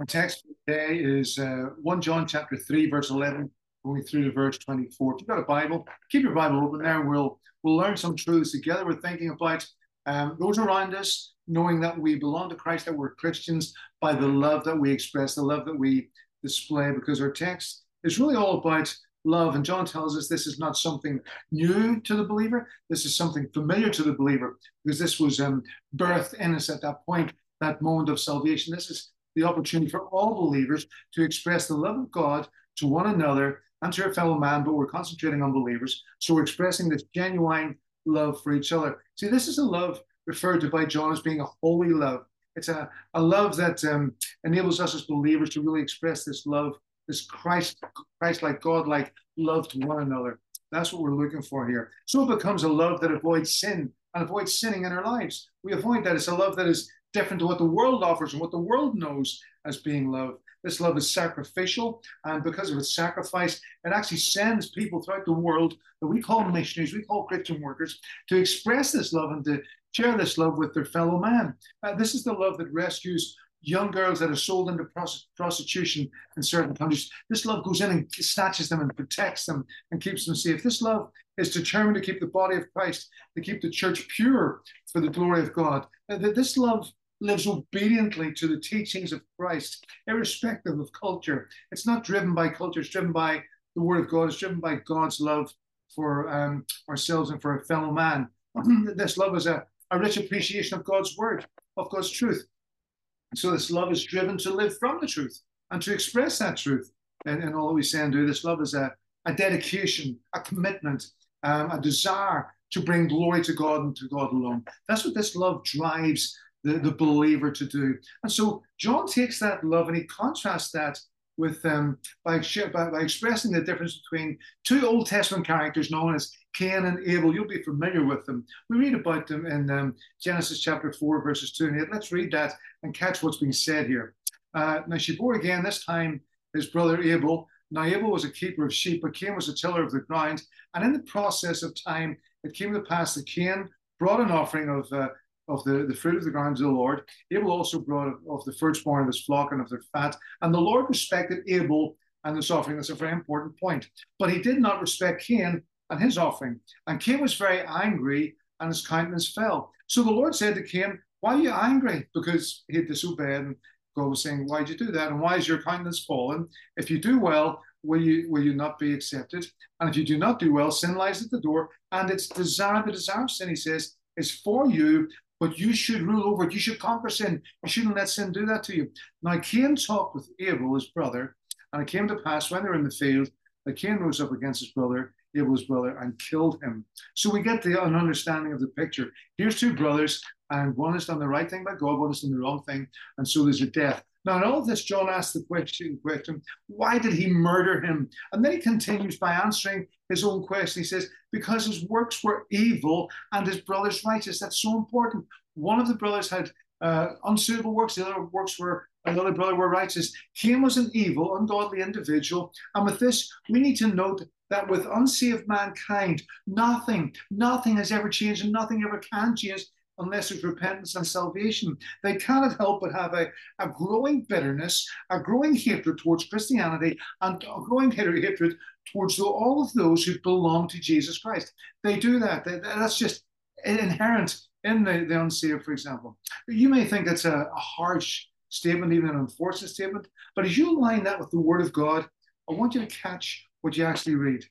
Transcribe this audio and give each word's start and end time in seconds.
Our 0.00 0.06
text 0.06 0.44
today 0.66 0.96
is 0.96 1.38
uh, 1.38 1.66
1 1.80 2.00
John 2.00 2.26
chapter 2.26 2.56
3, 2.56 2.90
verse 2.90 3.10
11, 3.10 3.48
going 3.84 4.02
through 4.02 4.24
to 4.24 4.32
verse 4.32 4.58
24. 4.58 5.14
If 5.14 5.20
you've 5.20 5.28
got 5.28 5.38
a 5.38 5.42
Bible, 5.42 5.86
keep 6.10 6.24
your 6.24 6.34
Bible 6.34 6.64
open 6.64 6.82
there 6.82 7.00
and 7.00 7.08
we'll, 7.08 7.38
we'll 7.62 7.76
learn 7.76 7.96
some 7.96 8.16
truths 8.16 8.50
together. 8.50 8.84
We're 8.84 9.00
thinking 9.00 9.30
about 9.30 9.64
um, 10.06 10.36
those 10.40 10.58
around 10.58 10.96
us, 10.96 11.34
knowing 11.46 11.78
that 11.82 11.96
we 11.96 12.16
belong 12.16 12.48
to 12.48 12.56
Christ, 12.56 12.86
that 12.86 12.96
we're 12.96 13.14
Christians 13.14 13.72
by 14.00 14.14
the 14.14 14.26
love 14.26 14.64
that 14.64 14.76
we 14.76 14.90
express, 14.90 15.36
the 15.36 15.42
love 15.42 15.64
that 15.66 15.78
we 15.78 16.08
display, 16.42 16.90
because 16.90 17.20
our 17.20 17.30
text 17.30 17.84
is 18.02 18.18
really 18.18 18.34
all 18.34 18.58
about 18.58 18.92
love. 19.24 19.54
And 19.54 19.64
John 19.64 19.86
tells 19.86 20.18
us 20.18 20.26
this 20.26 20.48
is 20.48 20.58
not 20.58 20.76
something 20.76 21.20
new 21.52 22.00
to 22.00 22.16
the 22.16 22.24
believer, 22.24 22.68
this 22.90 23.04
is 23.04 23.16
something 23.16 23.46
familiar 23.54 23.90
to 23.90 24.02
the 24.02 24.14
believer, 24.14 24.58
because 24.84 24.98
this 24.98 25.20
was 25.20 25.38
um, 25.38 25.62
birthed 25.96 26.34
in 26.34 26.56
us 26.56 26.68
at 26.68 26.80
that 26.82 27.06
point, 27.06 27.32
that 27.60 27.80
moment 27.80 28.08
of 28.08 28.18
salvation. 28.18 28.74
This 28.74 28.90
is 28.90 29.12
the 29.34 29.44
opportunity 29.44 29.90
for 29.90 30.02
all 30.06 30.34
believers 30.34 30.86
to 31.12 31.22
express 31.22 31.66
the 31.66 31.74
love 31.74 31.98
of 31.98 32.10
God 32.10 32.48
to 32.76 32.86
one 32.86 33.06
another 33.06 33.62
and 33.82 33.92
to 33.92 34.06
a 34.06 34.14
fellow 34.14 34.38
man, 34.38 34.64
but 34.64 34.74
we're 34.74 34.86
concentrating 34.86 35.42
on 35.42 35.52
believers. 35.52 36.02
So 36.18 36.34
we're 36.34 36.42
expressing 36.42 36.88
this 36.88 37.04
genuine 37.14 37.76
love 38.06 38.40
for 38.42 38.52
each 38.54 38.72
other. 38.72 39.02
See, 39.16 39.28
this 39.28 39.48
is 39.48 39.58
a 39.58 39.64
love 39.64 40.00
referred 40.26 40.60
to 40.62 40.70
by 40.70 40.86
John 40.86 41.12
as 41.12 41.20
being 41.20 41.40
a 41.40 41.46
holy 41.62 41.90
love. 41.90 42.24
It's 42.56 42.68
a, 42.68 42.88
a 43.14 43.20
love 43.20 43.56
that 43.56 43.84
um, 43.84 44.14
enables 44.44 44.80
us 44.80 44.94
as 44.94 45.02
believers 45.02 45.50
to 45.50 45.62
really 45.62 45.82
express 45.82 46.24
this 46.24 46.46
love, 46.46 46.74
this 47.08 47.26
Christ, 47.26 47.82
Christ-like, 48.20 48.62
God-like 48.62 49.12
love 49.36 49.68
to 49.68 49.78
one 49.80 50.02
another. 50.02 50.38
That's 50.70 50.92
what 50.92 51.02
we're 51.02 51.14
looking 51.14 51.42
for 51.42 51.68
here. 51.68 51.90
So 52.06 52.22
it 52.22 52.34
becomes 52.34 52.62
a 52.62 52.68
love 52.68 53.00
that 53.00 53.10
avoids 53.10 53.56
sin 53.56 53.92
and 54.14 54.24
avoids 54.24 54.58
sinning 54.58 54.84
in 54.84 54.92
our 54.92 55.04
lives. 55.04 55.50
We 55.62 55.72
avoid 55.72 56.04
that. 56.04 56.16
It's 56.16 56.28
a 56.28 56.34
love 56.34 56.56
that 56.56 56.66
is 56.66 56.90
different 57.14 57.40
to 57.40 57.46
what 57.46 57.58
the 57.58 57.64
world 57.64 58.02
offers 58.02 58.32
and 58.32 58.40
what 58.40 58.50
the 58.50 58.58
world 58.58 58.96
knows 58.96 59.40
as 59.64 59.78
being 59.78 60.10
love. 60.10 60.34
This 60.62 60.80
love 60.80 60.96
is 60.96 61.10
sacrificial, 61.10 62.02
and 62.24 62.42
because 62.42 62.70
of 62.70 62.78
its 62.78 62.94
sacrifice, 62.94 63.60
it 63.84 63.92
actually 63.92 64.18
sends 64.18 64.70
people 64.70 65.02
throughout 65.02 65.24
the 65.24 65.32
world 65.32 65.74
that 66.00 66.06
we 66.06 66.20
call 66.20 66.44
missionaries, 66.44 66.94
we 66.94 67.02
call 67.02 67.24
Christian 67.24 67.60
workers, 67.62 68.00
to 68.28 68.38
express 68.38 68.92
this 68.92 69.12
love 69.12 69.30
and 69.30 69.44
to 69.44 69.62
share 69.92 70.16
this 70.16 70.38
love 70.38 70.58
with 70.58 70.74
their 70.74 70.84
fellow 70.84 71.18
man. 71.18 71.54
Uh, 71.82 71.94
this 71.94 72.14
is 72.14 72.24
the 72.24 72.32
love 72.32 72.58
that 72.58 72.72
rescues 72.72 73.36
young 73.66 73.90
girls 73.90 74.20
that 74.20 74.30
are 74.30 74.36
sold 74.36 74.68
into 74.68 74.86
prostitution 75.36 76.10
in 76.36 76.42
certain 76.42 76.74
countries. 76.74 77.10
This 77.30 77.46
love 77.46 77.64
goes 77.64 77.80
in 77.80 77.90
and 77.90 78.12
snatches 78.12 78.68
them 78.68 78.80
and 78.80 78.94
protects 78.94 79.46
them 79.46 79.64
and 79.90 80.02
keeps 80.02 80.26
them 80.26 80.34
safe. 80.34 80.62
This 80.62 80.82
love 80.82 81.10
is 81.38 81.52
determined 81.52 81.96
to 81.96 82.02
keep 82.02 82.20
the 82.20 82.26
body 82.26 82.56
of 82.56 82.70
Christ, 82.72 83.08
to 83.36 83.42
keep 83.42 83.62
the 83.62 83.70
church 83.70 84.06
pure 84.08 84.62
for 84.92 85.00
the 85.00 85.08
glory 85.08 85.40
of 85.40 85.52
God. 85.52 85.86
Uh, 86.10 86.18
this 86.18 86.56
love 86.56 86.90
lives 87.20 87.46
obediently 87.46 88.32
to 88.34 88.48
the 88.48 88.60
teachings 88.60 89.12
of 89.12 89.22
Christ, 89.38 89.86
irrespective 90.06 90.78
of 90.78 90.90
culture. 90.92 91.48
It's 91.72 91.86
not 91.86 92.04
driven 92.04 92.34
by 92.34 92.48
culture, 92.48 92.80
it's 92.80 92.90
driven 92.90 93.12
by 93.12 93.42
the 93.76 93.82
Word 93.82 94.04
of 94.04 94.10
God, 94.10 94.28
it's 94.28 94.38
driven 94.38 94.60
by 94.60 94.76
God's 94.86 95.20
love 95.20 95.50
for 95.94 96.28
um, 96.28 96.64
ourselves 96.88 97.30
and 97.30 97.40
for 97.40 97.58
a 97.58 97.64
fellow 97.64 97.92
man. 97.92 98.28
this 98.96 99.16
love 99.16 99.36
is 99.36 99.46
a, 99.46 99.64
a 99.90 99.98
rich 99.98 100.16
appreciation 100.16 100.78
of 100.78 100.84
God's 100.84 101.16
Word, 101.16 101.46
of 101.76 101.90
God's 101.90 102.10
truth. 102.10 102.46
So 103.34 103.50
this 103.50 103.70
love 103.70 103.90
is 103.90 104.04
driven 104.04 104.38
to 104.38 104.54
live 104.54 104.78
from 104.78 104.98
the 105.00 105.06
truth 105.06 105.40
and 105.70 105.82
to 105.82 105.92
express 105.92 106.38
that 106.38 106.56
truth 106.56 106.92
in 107.26 107.54
all 107.54 107.68
that 107.68 107.74
we 107.74 107.82
say 107.82 108.02
and 108.02 108.12
do. 108.12 108.26
This 108.26 108.44
love 108.44 108.60
is 108.60 108.74
a, 108.74 108.92
a 109.24 109.34
dedication, 109.34 110.18
a 110.34 110.40
commitment, 110.40 111.04
um, 111.42 111.70
a 111.70 111.80
desire 111.80 112.54
to 112.70 112.80
bring 112.80 113.08
glory 113.08 113.42
to 113.44 113.52
God 113.52 113.82
and 113.82 113.96
to 113.96 114.08
God 114.08 114.32
alone. 114.32 114.64
That's 114.88 115.04
what 115.04 115.14
this 115.14 115.34
love 115.34 115.64
drives 115.64 116.38
the, 116.64 116.78
the 116.78 116.90
believer 116.90 117.50
to 117.52 117.64
do. 117.64 117.96
And 118.22 118.32
so 118.32 118.62
John 118.78 119.06
takes 119.06 119.38
that 119.40 119.62
love 119.62 119.88
and 119.88 119.96
he 119.96 120.04
contrasts 120.04 120.72
that 120.72 120.98
with 121.36 121.64
um, 121.64 121.98
by, 122.24 122.38
by, 122.72 122.90
by 122.90 123.00
expressing 123.00 123.52
the 123.52 123.60
difference 123.60 124.00
between 124.02 124.38
two 124.64 124.86
Old 124.86 125.06
Testament 125.06 125.46
characters 125.46 125.90
known 125.90 126.14
as 126.14 126.32
Cain 126.54 126.84
and 126.84 127.06
Abel. 127.06 127.34
You'll 127.34 127.48
be 127.48 127.62
familiar 127.62 128.04
with 128.04 128.24
them. 128.24 128.44
We 128.70 128.78
read 128.78 128.94
about 128.94 129.26
them 129.26 129.46
in 129.46 129.68
um, 129.70 129.96
Genesis 130.22 130.60
chapter 130.60 130.92
4, 130.92 131.22
verses 131.22 131.52
2 131.52 131.66
and 131.66 131.80
8. 131.82 131.88
Let's 131.92 132.12
read 132.12 132.32
that 132.32 132.54
and 132.82 132.94
catch 132.94 133.22
what's 133.22 133.38
being 133.38 133.52
said 133.52 133.86
here. 133.86 134.14
Uh, 134.54 134.80
now, 134.86 134.98
she 134.98 135.16
bore 135.16 135.34
again, 135.34 135.64
this 135.64 135.84
time 135.84 136.20
his 136.54 136.66
brother 136.66 137.02
Abel. 137.02 137.48
Now, 137.70 137.82
Abel 137.82 138.12
was 138.12 138.24
a 138.24 138.30
keeper 138.30 138.66
of 138.66 138.72
sheep, 138.72 139.02
but 139.02 139.14
Cain 139.14 139.34
was 139.34 139.48
a 139.48 139.54
tiller 139.54 139.82
of 139.82 139.90
the 139.90 140.00
ground. 140.00 140.42
And 140.74 140.84
in 140.84 140.92
the 140.92 141.00
process 141.00 141.64
of 141.64 141.74
time, 141.82 142.16
it 142.44 142.54
came 142.54 142.72
to 142.72 142.80
pass 142.80 143.14
that 143.14 143.26
Cain 143.26 143.68
brought 143.98 144.20
an 144.20 144.30
offering 144.30 144.68
of 144.68 144.92
uh, 144.92 145.08
of 145.48 145.62
the, 145.64 145.84
the 145.86 145.94
fruit 145.94 146.16
of 146.16 146.24
the 146.24 146.30
ground 146.30 146.56
to 146.56 146.62
the 146.62 146.68
Lord. 146.68 147.02
Abel 147.30 147.50
also 147.50 147.78
brought 147.78 148.14
of 148.28 148.44
the 148.44 148.52
firstborn 148.52 149.02
of 149.02 149.08
his 149.08 149.22
flock 149.22 149.52
and 149.52 149.60
of 149.60 149.68
their 149.68 149.82
fat. 149.92 150.16
And 150.42 150.54
the 150.54 150.60
Lord 150.60 150.86
respected 150.88 151.44
Abel 151.48 151.96
and 152.24 152.36
his 152.36 152.50
offering. 152.50 152.76
That's 152.76 152.90
a 152.90 152.94
very 152.94 153.12
important 153.12 153.58
point. 153.58 153.88
But 154.18 154.30
he 154.30 154.40
did 154.40 154.58
not 154.58 154.80
respect 154.80 155.24
Cain 155.24 155.62
and 155.90 156.02
his 156.02 156.18
offering. 156.18 156.60
And 156.86 157.00
Cain 157.00 157.20
was 157.20 157.34
very 157.34 157.60
angry 157.60 158.36
and 158.60 158.68
his 158.68 158.86
countenance 158.86 159.32
fell. 159.32 159.72
So 159.86 160.02
the 160.02 160.10
Lord 160.10 160.34
said 160.34 160.54
to 160.54 160.62
Cain, 160.62 160.98
Why 161.20 161.34
are 161.34 161.40
you 161.40 161.50
angry? 161.50 162.08
Because 162.14 162.64
he 162.68 162.82
disobeyed. 162.82 163.40
And 163.40 163.56
God 163.96 164.08
was 164.08 164.22
saying, 164.22 164.46
Why'd 164.46 164.68
you 164.68 164.76
do 164.76 164.90
that? 164.92 165.10
And 165.10 165.20
why 165.20 165.36
is 165.36 165.46
your 165.46 165.62
countenance 165.62 166.04
fallen? 166.04 166.48
If 166.76 166.90
you 166.90 166.98
do 166.98 167.18
well, 167.18 167.62
will 167.82 168.00
you 168.00 168.30
will 168.30 168.42
you 168.42 168.54
not 168.54 168.78
be 168.78 168.94
accepted? 168.94 169.46
And 169.80 169.90
if 169.90 169.96
you 169.96 170.04
do 170.04 170.16
not 170.16 170.38
do 170.38 170.52
well, 170.52 170.70
sin 170.70 170.94
lies 170.94 171.22
at 171.22 171.30
the 171.30 171.40
door, 171.40 171.68
and 171.92 172.10
its 172.10 172.28
desire, 172.28 172.82
the 172.84 172.92
desire 172.92 173.24
of 173.24 173.30
sin, 173.30 173.50
he 173.50 173.56
says, 173.56 173.96
is 174.16 174.30
for 174.30 174.70
you, 174.70 175.08
but 175.40 175.58
you 175.58 175.72
should 175.72 176.02
rule 176.02 176.24
over 176.24 176.44
it. 176.44 176.52
You 176.52 176.58
should 176.58 176.78
conquer 176.78 177.08
sin. 177.08 177.42
You 177.62 177.68
shouldn't 177.68 177.96
let 177.96 178.08
sin 178.08 178.32
do 178.32 178.46
that 178.46 178.62
to 178.64 178.76
you. 178.76 178.90
Now, 179.22 179.38
Cain 179.38 179.76
talked 179.76 180.14
with 180.14 180.28
Abel, 180.38 180.74
his 180.74 180.88
brother, 180.88 181.36
and 181.72 181.82
it 181.82 181.88
came 181.88 182.08
to 182.08 182.16
pass 182.16 182.50
when 182.50 182.62
they 182.62 182.68
were 182.68 182.76
in 182.76 182.84
the 182.84 182.90
field 182.90 183.28
that 183.66 183.76
Cain 183.76 183.96
rose 183.96 184.20
up 184.20 184.32
against 184.32 184.60
his 184.60 184.70
brother, 184.72 185.14
Abel's 185.36 185.64
brother, 185.64 185.96
and 185.98 186.18
killed 186.18 186.62
him. 186.62 186.84
So 187.14 187.30
we 187.30 187.42
get 187.42 187.62
the, 187.62 187.82
an 187.82 187.94
understanding 187.94 188.52
of 188.52 188.60
the 188.60 188.68
picture. 188.68 189.10
Here's 189.38 189.58
two 189.58 189.74
brothers, 189.74 190.22
and 190.50 190.76
one 190.76 190.92
has 190.94 191.06
done 191.06 191.18
the 191.18 191.28
right 191.28 191.50
thing 191.50 191.64
by 191.64 191.74
God, 191.74 191.98
one 191.98 192.10
has 192.10 192.20
done 192.20 192.32
the 192.32 192.38
wrong 192.38 192.62
thing, 192.62 192.86
and 193.18 193.26
so 193.26 193.42
there's 193.44 193.62
a 193.62 193.66
death. 193.66 194.04
Now, 194.24 194.38
in 194.38 194.44
all 194.44 194.58
of 194.58 194.66
this, 194.66 194.84
John 194.84 195.08
asks 195.08 195.34
the 195.34 195.42
question, 195.42 195.98
question, 196.02 196.40
why 196.66 196.98
did 196.98 197.12
he 197.12 197.28
murder 197.28 197.80
him? 197.80 198.08
And 198.32 198.44
then 198.44 198.52
he 198.52 198.58
continues 198.58 199.18
by 199.18 199.32
answering 199.32 199.86
his 200.08 200.24
own 200.24 200.46
question. 200.46 200.82
He 200.82 200.86
says, 200.86 201.08
because 201.30 201.66
his 201.66 201.84
works 201.88 202.24
were 202.24 202.46
evil 202.50 203.10
and 203.32 203.46
his 203.46 203.60
brothers 203.60 204.04
righteous. 204.04 204.40
That's 204.40 204.62
so 204.62 204.78
important. 204.78 205.26
One 205.54 205.80
of 205.80 205.88
the 205.88 205.94
brothers 205.94 206.30
had 206.30 206.50
uh, 206.80 207.14
unsuitable 207.24 207.74
works, 207.74 207.94
the 207.94 208.06
other 208.06 208.24
works 208.24 208.58
were 208.58 208.88
another 209.04 209.32
brother 209.32 209.54
were 209.54 209.68
righteous. 209.68 210.12
Cain 210.34 210.62
was 210.62 210.76
an 210.76 210.90
evil, 210.94 211.36
ungodly 211.36 211.80
individual. 211.80 212.52
And 212.74 212.84
with 212.86 212.98
this, 212.98 213.30
we 213.50 213.60
need 213.60 213.76
to 213.76 213.88
note 213.88 214.22
that 214.50 214.68
with 214.68 214.86
unsaved 214.86 215.46
mankind, 215.46 216.22
nothing, 216.46 217.14
nothing 217.30 217.76
has 217.76 217.92
ever 217.92 218.08
changed 218.08 218.44
and 218.44 218.52
nothing 218.52 218.82
ever 218.84 219.00
can 219.12 219.36
change 219.36 219.64
unless 219.98 220.28
there's 220.28 220.44
repentance 220.44 220.96
and 220.96 221.06
salvation. 221.06 221.76
They 222.02 222.16
cannot 222.16 222.58
help 222.58 222.80
but 222.80 222.92
have 222.92 223.14
a, 223.14 223.28
a 223.58 223.68
growing 223.68 224.22
bitterness, 224.22 224.88
a 225.10 225.20
growing 225.20 225.54
hatred 225.54 225.98
towards 225.98 226.24
Christianity, 226.24 226.98
and 227.20 227.42
a 227.42 227.60
growing 227.62 227.90
hatred 227.90 228.56
towards 228.92 229.18
all 229.18 229.62
of 229.62 229.72
those 229.72 230.04
who 230.04 230.18
belong 230.20 230.68
to 230.68 230.80
Jesus 230.80 231.18
Christ. 231.18 231.52
They 231.82 231.98
do 231.98 232.18
that. 232.18 232.44
That's 232.44 232.98
just 232.98 233.24
inherent 233.64 234.38
in 234.64 234.84
the, 234.84 235.04
the 235.08 235.20
unsaved, 235.20 235.64
for 235.64 235.72
example. 235.72 236.18
You 236.48 236.68
may 236.68 236.84
think 236.84 237.06
that's 237.06 237.24
a, 237.24 237.48
a 237.54 237.60
harsh 237.60 238.24
statement, 238.48 238.92
even 238.92 239.10
an 239.10 239.16
unfortunate 239.16 239.68
statement, 239.68 240.08
but 240.36 240.44
as 240.44 240.56
you 240.56 240.70
align 240.70 241.04
that 241.04 241.18
with 241.18 241.30
the 241.30 241.40
Word 241.40 241.60
of 241.60 241.72
God, 241.72 242.06
I 242.48 242.54
want 242.54 242.74
you 242.74 242.80
to 242.80 242.86
catch 242.86 243.46
what 243.62 243.76
you 243.76 243.84
actually 243.84 244.14
read. 244.16 244.44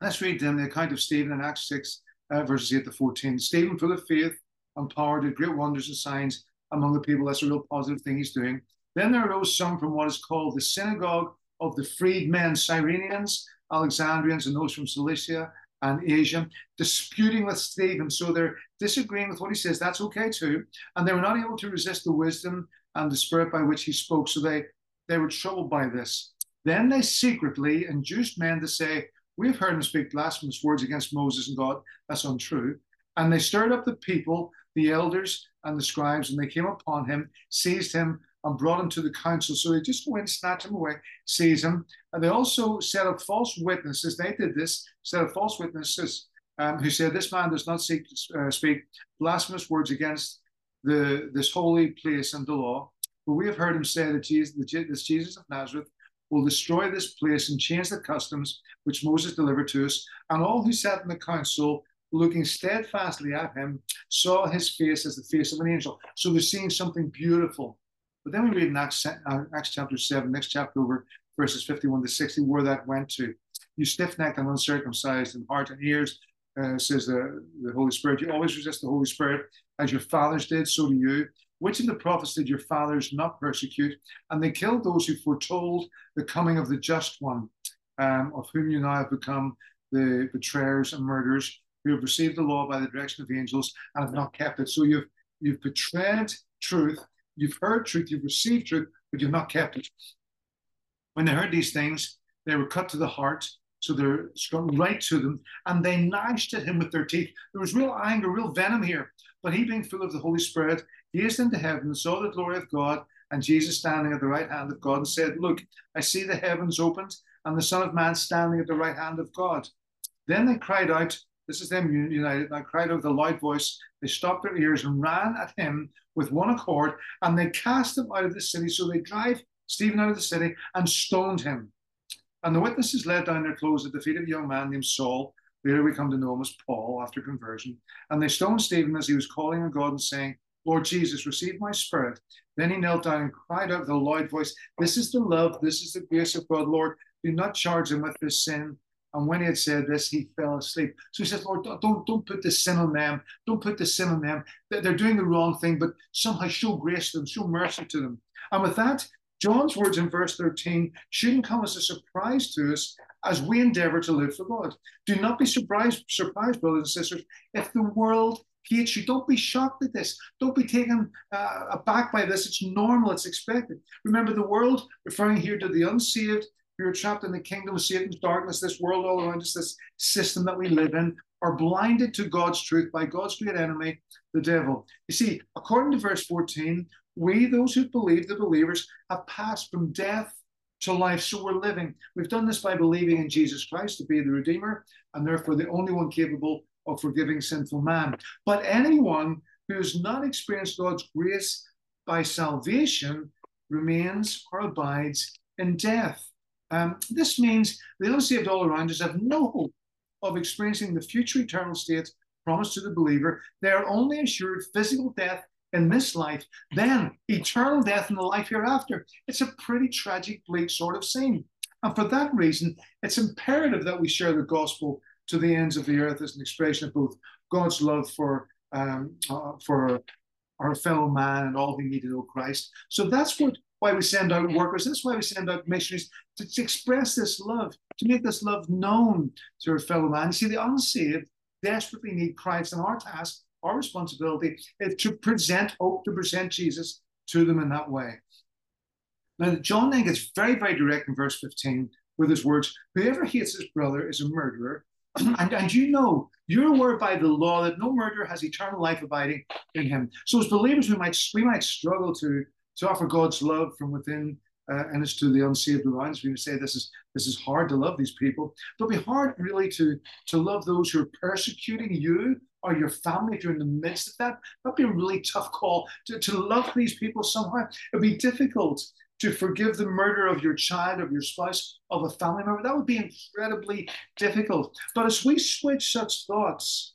Let's 0.00 0.20
read 0.20 0.40
then 0.40 0.56
the 0.56 0.64
account 0.64 0.92
of 0.92 1.00
Stephen 1.00 1.32
in 1.32 1.40
Acts 1.40 1.68
6, 1.68 2.02
uh, 2.34 2.44
verses 2.44 2.76
8 2.76 2.84
to 2.84 2.92
14. 2.92 3.38
Stephen, 3.38 3.78
full 3.78 3.92
of 3.92 4.04
faith 4.06 4.36
and 4.76 4.94
power, 4.94 5.20
did 5.20 5.36
great 5.36 5.56
wonders 5.56 5.88
and 5.88 5.96
signs 5.96 6.44
among 6.72 6.92
the 6.92 7.00
people. 7.00 7.26
That's 7.26 7.42
a 7.42 7.46
real 7.46 7.66
positive 7.70 8.02
thing 8.02 8.16
he's 8.16 8.32
doing. 8.32 8.60
Then 8.94 9.12
there 9.12 9.26
arose 9.26 9.56
some 9.56 9.78
from 9.78 9.94
what 9.94 10.08
is 10.08 10.18
called 10.18 10.56
the 10.56 10.60
synagogue 10.60 11.32
of 11.60 11.74
the 11.76 11.84
freedmen, 11.84 12.52
Cyrenians, 12.52 13.44
Alexandrians, 13.72 14.46
and 14.46 14.56
those 14.56 14.72
from 14.72 14.86
Cilicia 14.86 15.52
and 15.82 16.10
Asia, 16.10 16.48
disputing 16.78 17.44
with 17.44 17.58
Stephen. 17.58 18.10
So 18.10 18.32
they're 18.32 18.56
disagreeing 18.80 19.30
with 19.30 19.40
what 19.40 19.50
he 19.50 19.56
says. 19.56 19.78
That's 19.78 20.00
okay 20.00 20.30
too. 20.30 20.64
And 20.96 21.06
they 21.06 21.12
were 21.12 21.20
not 21.20 21.38
able 21.38 21.56
to 21.58 21.70
resist 21.70 22.04
the 22.04 22.12
wisdom 22.12 22.68
and 22.94 23.10
the 23.10 23.16
spirit 23.16 23.52
by 23.52 23.62
which 23.62 23.84
he 23.84 23.92
spoke. 23.92 24.28
So 24.28 24.40
they, 24.40 24.64
they 25.08 25.18
were 25.18 25.28
troubled 25.28 25.70
by 25.70 25.88
this. 25.88 26.32
Then 26.64 26.88
they 26.88 27.02
secretly 27.02 27.86
induced 27.86 28.38
men 28.38 28.60
to 28.60 28.68
say, 28.68 29.08
We've 29.36 29.58
heard 29.58 29.74
him 29.74 29.82
speak 29.82 30.10
blasphemous 30.10 30.62
words 30.62 30.82
against 30.82 31.14
Moses 31.14 31.48
and 31.48 31.56
God. 31.56 31.80
That's 32.08 32.24
untrue. 32.24 32.78
And 33.16 33.32
they 33.32 33.38
stirred 33.38 33.72
up 33.72 33.84
the 33.84 33.96
people, 33.96 34.50
the 34.74 34.90
elders 34.90 35.46
and 35.64 35.78
the 35.78 35.82
scribes, 35.82 36.30
and 36.30 36.38
they 36.38 36.46
came 36.46 36.66
upon 36.66 37.06
him, 37.06 37.30
seized 37.48 37.92
him, 37.92 38.20
and 38.44 38.58
brought 38.58 38.80
him 38.80 38.90
to 38.90 39.02
the 39.02 39.12
council. 39.12 39.54
So 39.54 39.72
they 39.72 39.80
just 39.80 40.06
go 40.06 40.16
in, 40.16 40.26
snatch 40.26 40.64
him 40.64 40.74
away, 40.74 40.94
seize 41.24 41.64
him. 41.64 41.86
And 42.12 42.22
they 42.22 42.28
also 42.28 42.78
set 42.80 43.06
up 43.06 43.22
false 43.22 43.56
witnesses. 43.58 44.16
They 44.16 44.34
did 44.38 44.54
this, 44.54 44.86
set 45.02 45.22
up 45.22 45.32
false 45.32 45.58
witnesses 45.58 46.28
um, 46.58 46.78
who 46.78 46.90
said, 46.90 47.12
This 47.12 47.32
man 47.32 47.50
does 47.50 47.66
not 47.66 47.80
seek, 47.80 48.06
uh, 48.38 48.50
speak 48.50 48.82
blasphemous 49.18 49.70
words 49.70 49.90
against 49.90 50.40
the 50.84 51.30
this 51.32 51.50
holy 51.50 51.88
place 51.92 52.34
and 52.34 52.46
the 52.46 52.54
law. 52.54 52.90
But 53.26 53.34
we 53.34 53.46
have 53.46 53.56
heard 53.56 53.76
him 53.76 53.84
say 53.84 54.12
that 54.12 54.22
Jesus, 54.22 54.54
this 54.70 55.02
Jesus 55.02 55.36
of 55.38 55.44
Nazareth 55.48 55.88
will 56.30 56.44
destroy 56.44 56.90
this 56.90 57.14
place 57.14 57.50
and 57.50 57.60
change 57.60 57.90
the 57.90 57.98
customs 57.98 58.60
which 58.84 59.04
Moses 59.04 59.34
delivered 59.34 59.68
to 59.68 59.86
us. 59.86 60.06
And 60.30 60.42
all 60.42 60.62
who 60.62 60.72
sat 60.72 61.02
in 61.02 61.08
the 61.08 61.16
council, 61.16 61.84
looking 62.12 62.44
steadfastly 62.44 63.34
at 63.34 63.54
him, 63.54 63.80
saw 64.08 64.46
his 64.46 64.70
face 64.70 65.06
as 65.06 65.16
the 65.16 65.22
face 65.22 65.52
of 65.52 65.60
an 65.60 65.68
angel. 65.68 65.98
So 66.16 66.30
they're 66.30 66.40
seeing 66.40 66.70
something 66.70 67.08
beautiful. 67.08 67.78
But 68.24 68.32
then 68.32 68.48
we 68.48 68.56
read 68.56 68.68
in 68.68 68.76
Acts, 68.76 69.04
uh, 69.04 69.44
Acts 69.54 69.70
chapter 69.70 69.96
7, 69.96 70.30
next 70.30 70.48
chapter 70.48 70.80
over 70.80 71.06
verses 71.36 71.64
51 71.64 72.02
to 72.02 72.08
60, 72.08 72.42
where 72.42 72.62
that 72.62 72.86
went 72.86 73.08
to. 73.10 73.34
You 73.76 73.84
stiff 73.84 74.18
necked 74.18 74.38
and 74.38 74.48
uncircumcised 74.48 75.34
in 75.34 75.44
heart 75.48 75.70
and 75.70 75.82
ears, 75.82 76.20
uh, 76.60 76.78
says 76.78 77.06
the, 77.06 77.44
the 77.62 77.72
Holy 77.72 77.90
Spirit. 77.90 78.20
You 78.20 78.30
always 78.30 78.56
resist 78.56 78.82
the 78.82 78.88
Holy 78.88 79.06
Spirit 79.06 79.46
as 79.78 79.90
your 79.90 80.00
fathers 80.00 80.46
did, 80.46 80.68
so 80.68 80.88
do 80.88 80.94
you. 80.94 81.26
Which 81.58 81.80
of 81.80 81.86
the 81.86 81.94
prophets 81.94 82.34
did 82.34 82.48
your 82.48 82.58
fathers 82.58 83.12
not 83.12 83.40
persecute? 83.40 83.96
And 84.30 84.42
they 84.42 84.50
killed 84.50 84.84
those 84.84 85.06
who 85.06 85.16
foretold 85.16 85.86
the 86.16 86.24
coming 86.24 86.58
of 86.58 86.68
the 86.68 86.76
just 86.76 87.16
one, 87.20 87.48
um, 87.98 88.32
of 88.34 88.48
whom 88.52 88.70
you 88.70 88.80
now 88.80 88.96
have 88.96 89.10
become 89.10 89.56
the 89.92 90.28
betrayers 90.32 90.92
and 90.92 91.04
murderers, 91.04 91.60
who 91.84 91.92
have 91.92 92.02
received 92.02 92.36
the 92.36 92.42
law 92.42 92.68
by 92.68 92.80
the 92.80 92.88
direction 92.88 93.22
of 93.22 93.28
the 93.28 93.38
angels 93.38 93.72
and 93.94 94.04
have 94.04 94.14
not 94.14 94.32
kept 94.32 94.60
it. 94.60 94.68
So 94.68 94.82
you've 94.82 95.06
you've 95.40 95.60
betrayed 95.60 96.32
truth, 96.60 97.04
you've 97.36 97.58
heard 97.60 97.86
truth, 97.86 98.10
you've 98.10 98.24
received 98.24 98.66
truth, 98.66 98.88
but 99.12 99.20
you've 99.20 99.30
not 99.30 99.50
kept 99.50 99.76
it. 99.76 99.88
When 101.14 101.26
they 101.26 101.32
heard 101.32 101.52
these 101.52 101.72
things, 101.72 102.18
they 102.46 102.56
were 102.56 102.66
cut 102.66 102.88
to 102.90 102.96
the 102.96 103.06
heart 103.06 103.48
so 103.84 103.92
they're 103.92 104.30
strung 104.34 104.74
right 104.78 104.98
to 105.02 105.18
them, 105.18 105.40
and 105.66 105.84
they 105.84 105.98
gnashed 105.98 106.54
at 106.54 106.62
him 106.62 106.78
with 106.78 106.90
their 106.90 107.04
teeth. 107.04 107.28
There 107.52 107.60
was 107.60 107.74
real 107.74 107.94
anger, 108.02 108.30
real 108.30 108.50
venom 108.50 108.82
here. 108.82 109.12
But 109.42 109.52
he, 109.52 109.64
being 109.64 109.84
full 109.84 110.00
of 110.00 110.10
the 110.10 110.18
Holy 110.18 110.38
Spirit, 110.38 110.82
gazed 111.14 111.40
into 111.40 111.58
heaven 111.58 111.94
saw 111.94 112.20
the 112.20 112.30
glory 112.30 112.56
of 112.56 112.70
God 112.70 113.04
and 113.30 113.42
Jesus 113.42 113.78
standing 113.78 114.12
at 114.12 114.20
the 114.20 114.26
right 114.26 114.50
hand 114.50 114.70
of 114.70 114.80
God 114.80 114.98
and 114.98 115.08
said, 115.08 115.36
Look, 115.38 115.62
I 115.94 116.00
see 116.00 116.24
the 116.24 116.36
heavens 116.36 116.80
opened 116.80 117.14
and 117.44 117.56
the 117.56 117.62
Son 117.62 117.82
of 117.82 117.94
Man 117.94 118.14
standing 118.14 118.60
at 118.60 118.66
the 118.66 118.74
right 118.74 118.96
hand 118.96 119.18
of 119.18 119.32
God. 119.32 119.68
Then 120.26 120.46
they 120.46 120.56
cried 120.56 120.90
out, 120.90 121.18
this 121.46 121.60
is 121.60 121.68
them 121.68 121.92
united, 122.10 122.50
they 122.50 122.60
cried 122.62 122.90
out 122.90 122.96
with 122.96 123.04
a 123.04 123.10
loud 123.10 123.40
voice. 123.40 123.78
They 124.00 124.08
stopped 124.08 124.44
their 124.44 124.56
ears 124.56 124.84
and 124.84 125.00
ran 125.00 125.36
at 125.40 125.52
him 125.56 125.90
with 126.14 126.32
one 126.32 126.50
accord, 126.50 126.94
and 127.22 127.38
they 127.38 127.50
cast 127.50 127.98
him 127.98 128.08
out 128.14 128.24
of 128.24 128.34
the 128.34 128.40
city. 128.40 128.68
So 128.68 128.88
they 128.88 129.00
drive 129.00 129.42
Stephen 129.66 130.00
out 130.00 130.10
of 130.10 130.16
the 130.16 130.22
city 130.22 130.54
and 130.74 130.88
stoned 130.88 131.40
him. 131.40 131.70
And 132.42 132.54
the 132.54 132.60
witnesses 132.60 133.06
laid 133.06 133.24
down 133.24 133.42
their 133.42 133.56
clothes 133.56 133.86
at 133.86 133.92
the 133.92 134.00
feet 134.00 134.16
of 134.16 134.24
a 134.24 134.28
young 134.28 134.48
man 134.48 134.70
named 134.70 134.84
Saul. 134.84 135.34
Later 135.64 135.82
we 135.82 135.92
come 135.92 136.10
to 136.10 136.18
know 136.18 136.34
him 136.34 136.42
as 136.42 136.54
Paul 136.66 137.00
after 137.02 137.22
conversion. 137.22 137.78
And 138.10 138.22
they 138.22 138.28
stoned 138.28 138.60
Stephen 138.60 138.96
as 138.96 139.08
he 139.08 139.14
was 139.14 139.26
calling 139.26 139.62
on 139.62 139.70
God 139.70 139.92
and 139.92 140.00
saying, 140.00 140.36
Lord 140.64 140.84
Jesus, 140.84 141.26
receive 141.26 141.60
my 141.60 141.72
spirit. 141.72 142.20
Then 142.56 142.70
he 142.70 142.76
knelt 142.76 143.04
down 143.04 143.22
and 143.22 143.32
cried 143.32 143.72
out 143.72 143.80
with 143.80 143.88
a 143.88 143.96
loud 143.96 144.30
voice, 144.30 144.54
This 144.78 144.96
is 144.96 145.10
the 145.10 145.20
love, 145.20 145.58
this 145.60 145.82
is 145.82 145.92
the 145.92 146.00
grace 146.00 146.34
of 146.34 146.48
God, 146.48 146.68
Lord. 146.68 146.96
Do 147.22 147.32
not 147.32 147.54
charge 147.54 147.90
him 147.90 148.02
with 148.02 148.16
this 148.20 148.44
sin. 148.44 148.76
And 149.14 149.28
when 149.28 149.40
he 149.40 149.46
had 149.46 149.58
said 149.58 149.86
this, 149.86 150.08
he 150.08 150.28
fell 150.36 150.58
asleep. 150.58 150.94
So 151.12 151.22
he 151.22 151.28
said, 151.28 151.44
Lord, 151.44 151.64
don't, 151.80 152.06
don't 152.06 152.26
put 152.26 152.42
the 152.42 152.50
sin 152.50 152.78
on 152.78 152.92
them. 152.92 153.22
Don't 153.46 153.62
put 153.62 153.78
the 153.78 153.86
sin 153.86 154.08
on 154.08 154.20
them. 154.20 154.44
They're 154.70 154.94
doing 154.94 155.16
the 155.16 155.24
wrong 155.24 155.56
thing, 155.58 155.78
but 155.78 155.90
somehow 156.12 156.48
show 156.48 156.76
grace 156.76 157.12
to 157.12 157.18
them, 157.18 157.26
show 157.26 157.46
mercy 157.46 157.84
to 157.84 158.00
them. 158.00 158.20
And 158.50 158.62
with 158.62 158.74
that, 158.76 159.06
John's 159.40 159.76
words 159.76 159.98
in 159.98 160.10
verse 160.10 160.36
13 160.36 160.92
shouldn't 161.10 161.44
come 161.44 161.62
as 161.62 161.76
a 161.76 161.80
surprise 161.80 162.52
to 162.54 162.72
us 162.72 162.96
as 163.24 163.42
we 163.42 163.60
endeavor 163.60 164.00
to 164.00 164.12
live 164.12 164.34
for 164.34 164.46
God. 164.46 164.74
Do 165.06 165.16
not 165.16 165.38
be 165.38 165.46
surprised, 165.46 166.04
surprised, 166.08 166.60
brothers 166.60 166.78
and 166.96 167.04
sisters, 167.04 167.22
if 167.52 167.72
the 167.72 167.82
world 167.82 168.40
you. 168.70 169.04
Don't 169.04 169.28
be 169.28 169.36
shocked 169.36 169.84
at 169.84 169.92
this. 169.92 170.18
Don't 170.40 170.54
be 170.54 170.64
taken 170.64 171.10
uh, 171.32 171.64
aback 171.70 172.12
by 172.12 172.24
this. 172.24 172.46
It's 172.46 172.62
normal, 172.62 173.12
it's 173.12 173.26
expected. 173.26 173.80
Remember, 174.04 174.32
the 174.32 174.46
world, 174.46 174.88
referring 175.04 175.36
here 175.36 175.58
to 175.58 175.68
the 175.68 175.82
unsaved, 175.82 176.46
who 176.78 176.86
are 176.86 176.92
trapped 176.92 177.24
in 177.24 177.32
the 177.32 177.40
kingdom 177.40 177.76
of 177.76 177.82
Satan's 177.82 178.16
darkness, 178.16 178.60
this 178.60 178.80
world 178.80 179.04
all 179.04 179.22
around 179.22 179.40
us, 179.40 179.54
this 179.54 179.76
system 179.96 180.44
that 180.44 180.58
we 180.58 180.68
live 180.68 180.94
in, 180.94 181.16
are 181.42 181.56
blinded 181.56 182.14
to 182.14 182.28
God's 182.28 182.62
truth 182.62 182.90
by 182.90 183.06
God's 183.06 183.36
great 183.36 183.56
enemy, 183.56 184.00
the 184.32 184.40
devil. 184.40 184.86
You 185.08 185.14
see, 185.14 185.40
according 185.56 185.92
to 185.92 185.98
verse 185.98 186.24
14, 186.26 186.86
we, 187.16 187.46
those 187.46 187.74
who 187.74 187.88
believe, 187.88 188.26
the 188.26 188.36
believers, 188.36 188.88
have 189.10 189.26
passed 189.26 189.70
from 189.70 189.92
death 189.92 190.34
to 190.80 190.92
life. 190.92 191.20
So 191.20 191.44
we're 191.44 191.52
living. 191.52 191.94
We've 192.16 192.28
done 192.28 192.46
this 192.46 192.60
by 192.60 192.76
believing 192.76 193.18
in 193.18 193.28
Jesus 193.28 193.66
Christ 193.66 193.98
to 193.98 194.04
be 194.04 194.20
the 194.20 194.30
Redeemer 194.30 194.84
and 195.14 195.26
therefore 195.26 195.54
the 195.54 195.68
only 195.68 195.92
one 195.92 196.10
capable 196.10 196.64
of 196.86 197.00
forgiving 197.00 197.40
sinful 197.40 197.80
man. 197.80 198.16
But 198.46 198.64
anyone 198.64 199.40
who 199.68 199.76
has 199.76 200.00
not 200.00 200.24
experienced 200.24 200.78
God's 200.78 201.08
grace 201.16 201.66
by 202.06 202.22
salvation 202.22 203.30
remains 203.70 204.44
or 204.52 204.60
abides 204.60 205.38
in 205.58 205.76
death. 205.76 206.22
Um, 206.70 206.96
this 207.10 207.38
means 207.38 207.78
the 208.00 208.12
unsaved 208.12 208.48
all 208.48 208.64
around 208.64 208.90
us 208.90 209.00
have 209.00 209.20
no 209.20 209.48
hope 209.50 209.72
of 210.22 210.36
experiencing 210.36 210.94
the 210.94 211.00
future 211.00 211.40
eternal 211.40 211.74
state 211.74 212.10
promised 212.44 212.74
to 212.74 212.80
the 212.80 212.94
believer. 212.94 213.42
They 213.62 213.70
are 213.70 213.86
only 213.86 214.20
assured 214.20 214.64
physical 214.74 215.14
death 215.16 215.44
in 215.72 215.88
this 215.88 216.14
life, 216.14 216.44
then 216.74 217.12
eternal 217.28 217.82
death 217.82 218.10
in 218.10 218.16
the 218.16 218.22
life 218.22 218.48
hereafter. 218.48 219.06
It's 219.26 219.40
a 219.40 219.52
pretty 219.58 219.88
tragic, 219.88 220.44
bleak 220.46 220.70
sort 220.70 220.96
of 220.96 221.04
scene. 221.04 221.44
And 221.82 221.94
for 221.94 222.04
that 222.04 222.34
reason, 222.34 222.76
it's 223.02 223.18
imperative 223.18 223.84
that 223.84 224.00
we 224.00 224.08
share 224.08 224.32
the 224.32 224.42
gospel 224.42 225.00
to 225.28 225.38
the 225.38 225.54
ends 225.54 225.76
of 225.76 225.86
the 225.86 225.98
earth 225.98 226.22
as 226.22 226.36
an 226.36 226.42
expression 226.42 226.88
of 226.88 226.94
both 226.94 227.16
God's 227.50 227.80
love 227.80 228.10
for 228.10 228.48
um, 228.72 229.14
uh, 229.30 229.52
for 229.64 230.00
our 230.60 230.74
fellow 230.74 231.08
man 231.08 231.46
and 231.46 231.56
all 231.56 231.76
who 231.76 231.84
need 231.84 232.00
to 232.00 232.08
know 232.08 232.22
Christ. 232.22 232.70
So 232.88 233.04
that's 233.04 233.38
what 233.40 233.56
why 233.84 233.92
we 233.92 234.02
send 234.02 234.32
out 234.32 234.50
workers. 234.50 234.86
That's 234.86 235.04
why 235.04 235.14
we 235.14 235.22
send 235.22 235.50
out 235.50 235.68
missionaries 235.68 236.08
to, 236.38 236.48
to 236.48 236.62
express 236.62 237.14
this 237.14 237.38
love, 237.38 237.74
to 237.98 238.08
make 238.08 238.22
this 238.22 238.42
love 238.42 238.68
known 238.70 239.30
to 239.60 239.72
our 239.72 239.78
fellow 239.78 240.08
man. 240.08 240.28
You 240.28 240.32
see, 240.32 240.48
the 240.48 240.64
unsaved 240.64 241.26
desperately 241.62 242.12
need 242.12 242.36
Christ, 242.36 242.72
and 242.72 242.80
our 242.80 242.98
task, 242.98 243.42
our 243.62 243.76
responsibility, 243.76 244.56
is 244.80 244.94
to 244.96 245.12
present 245.12 245.76
hope, 245.78 246.04
to 246.04 246.12
present 246.12 246.50
Jesus 246.52 247.02
to 247.28 247.44
them 247.44 247.58
in 247.58 247.68
that 247.70 247.90
way. 247.90 248.14
Now, 249.38 249.54
John 249.56 249.90
then 249.90 250.04
gets 250.04 250.30
very, 250.34 250.54
very 250.54 250.76
direct 250.76 251.08
in 251.08 251.14
verse 251.14 251.38
15 251.40 251.90
with 252.16 252.30
his 252.30 252.44
words 252.44 252.74
Whoever 252.94 253.24
hates 253.24 253.54
his 253.54 253.68
brother 253.74 254.08
is 254.08 254.20
a 254.20 254.28
murderer, 254.28 254.84
and, 255.38 255.52
and 255.52 255.72
you 255.72 255.88
know, 255.88 256.30
you're 256.46 256.74
aware 256.74 256.96
by 256.96 257.16
the 257.16 257.28
law 257.28 257.62
that 257.62 257.78
no 257.78 257.92
murderer 257.92 258.24
has 258.26 258.44
eternal 258.44 258.80
life 258.80 259.02
abiding 259.02 259.44
in 259.74 259.86
him. 259.86 260.10
So 260.26 260.40
as 260.40 260.48
believers, 260.48 260.90
we 260.90 260.96
might 260.96 261.18
we 261.32 261.44
might 261.44 261.64
struggle 261.64 262.14
to 262.16 262.44
to 262.76 262.88
offer 262.88 263.06
God's 263.06 263.40
love 263.40 263.72
from 263.78 263.92
within, 263.92 264.36
uh, 264.70 264.88
and 264.92 265.02
it's 265.02 265.16
to 265.20 265.32
the 265.32 265.46
unsaved 265.46 265.86
around 265.86 266.10
us. 266.10 266.24
We 266.24 266.36
say 266.36 266.56
this 266.56 266.74
is 266.74 266.90
this 267.14 267.26
is 267.26 267.40
hard 267.40 267.68
to 267.70 267.76
love 267.76 267.96
these 267.96 268.14
people. 268.18 268.54
But 268.78 268.86
It'll 268.86 268.98
be 268.98 269.04
hard 269.04 269.34
really 269.38 269.68
to 269.70 269.98
to 270.26 270.36
love 270.36 270.64
those 270.64 270.90
who 270.90 271.02
are 271.02 271.10
persecuting 271.20 271.94
you 271.94 272.40
or 272.62 272.76
your 272.76 272.88
family 272.88 273.36
if 273.36 273.44
you're 273.44 273.52
in 273.52 273.58
the 273.58 273.64
midst 273.64 274.08
of 274.08 274.14
that. 274.18 274.38
That'd 274.64 274.76
be 274.76 274.82
a 274.84 274.92
really 274.92 275.20
tough 275.20 275.52
call 275.52 275.88
to, 276.06 276.18
to 276.18 276.38
love 276.38 276.70
these 276.74 276.98
people 276.98 277.22
somehow. 277.22 277.68
It'd 277.92 278.02
be 278.02 278.16
difficult 278.16 278.82
to 279.20 279.32
forgive 279.32 279.76
the 279.76 279.86
murder 279.86 280.26
of 280.26 280.42
your 280.42 280.54
child, 280.54 281.00
of 281.00 281.12
your 281.12 281.22
spouse, 281.22 281.78
of 281.90 282.04
a 282.04 282.10
family 282.10 282.44
member. 282.44 282.62
That 282.62 282.76
would 282.76 282.86
be 282.86 282.98
incredibly 282.98 283.88
difficult. 284.16 284.76
But 284.94 285.06
as 285.06 285.24
we 285.24 285.38
switch 285.38 285.92
such 285.92 286.26
thoughts 286.26 286.94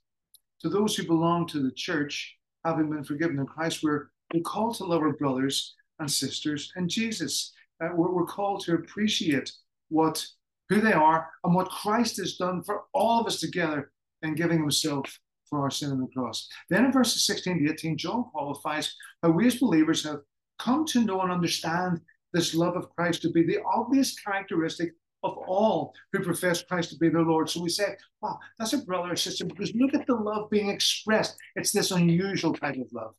to 0.61 0.69
those 0.69 0.95
who 0.95 1.07
belong 1.07 1.47
to 1.47 1.61
the 1.61 1.71
church, 1.71 2.35
having 2.65 2.89
been 2.89 3.03
forgiven 3.03 3.39
in 3.39 3.45
Christ, 3.45 3.81
we're, 3.81 4.09
we're 4.33 4.41
called 4.41 4.75
to 4.75 4.85
love 4.85 5.01
our 5.01 5.13
brothers 5.13 5.75
and 5.99 6.11
sisters 6.11 6.71
and 6.75 6.89
Jesus. 6.89 7.53
Uh, 7.81 7.89
we're, 7.95 8.11
we're 8.11 8.25
called 8.25 8.61
to 8.65 8.75
appreciate 8.75 9.51
what 9.89 10.25
who 10.69 10.79
they 10.81 10.93
are 10.93 11.27
and 11.43 11.55
what 11.55 11.69
Christ 11.69 12.17
has 12.17 12.35
done 12.35 12.63
for 12.63 12.83
all 12.93 13.19
of 13.19 13.27
us 13.27 13.39
together 13.39 13.91
in 14.21 14.35
giving 14.35 14.59
himself 14.59 15.19
for 15.49 15.61
our 15.61 15.71
sin 15.71 15.91
on 15.91 15.99
the 15.99 16.07
cross. 16.07 16.47
Then 16.69 16.85
in 16.85 16.91
verses 16.91 17.25
16 17.25 17.65
to 17.65 17.73
18, 17.73 17.97
John 17.97 18.25
qualifies 18.31 18.95
how 19.23 19.31
we 19.31 19.47
as 19.47 19.55
believers 19.55 20.03
have 20.03 20.19
come 20.59 20.85
to 20.85 21.03
know 21.03 21.21
and 21.21 21.31
understand 21.31 22.01
this 22.33 22.53
love 22.53 22.75
of 22.75 22.93
Christ 22.95 23.21
to 23.23 23.31
be 23.31 23.43
the 23.43 23.59
obvious 23.63 24.19
characteristic 24.19 24.93
of 25.23 25.37
all 25.47 25.93
who 26.13 26.23
profess 26.23 26.63
Christ 26.63 26.91
to 26.91 26.97
be 26.97 27.09
their 27.09 27.23
Lord. 27.23 27.49
So 27.49 27.61
we 27.61 27.69
say, 27.69 27.95
wow, 28.21 28.39
that's 28.57 28.73
a 28.73 28.77
brother 28.79 29.11
or 29.11 29.15
sister, 29.15 29.45
because 29.45 29.73
look 29.75 29.93
at 29.93 30.05
the 30.07 30.15
love 30.15 30.49
being 30.49 30.69
expressed. 30.69 31.37
It's 31.55 31.71
this 31.71 31.91
unusual 31.91 32.53
type 32.53 32.77
of 32.77 32.87
love. 32.93 33.15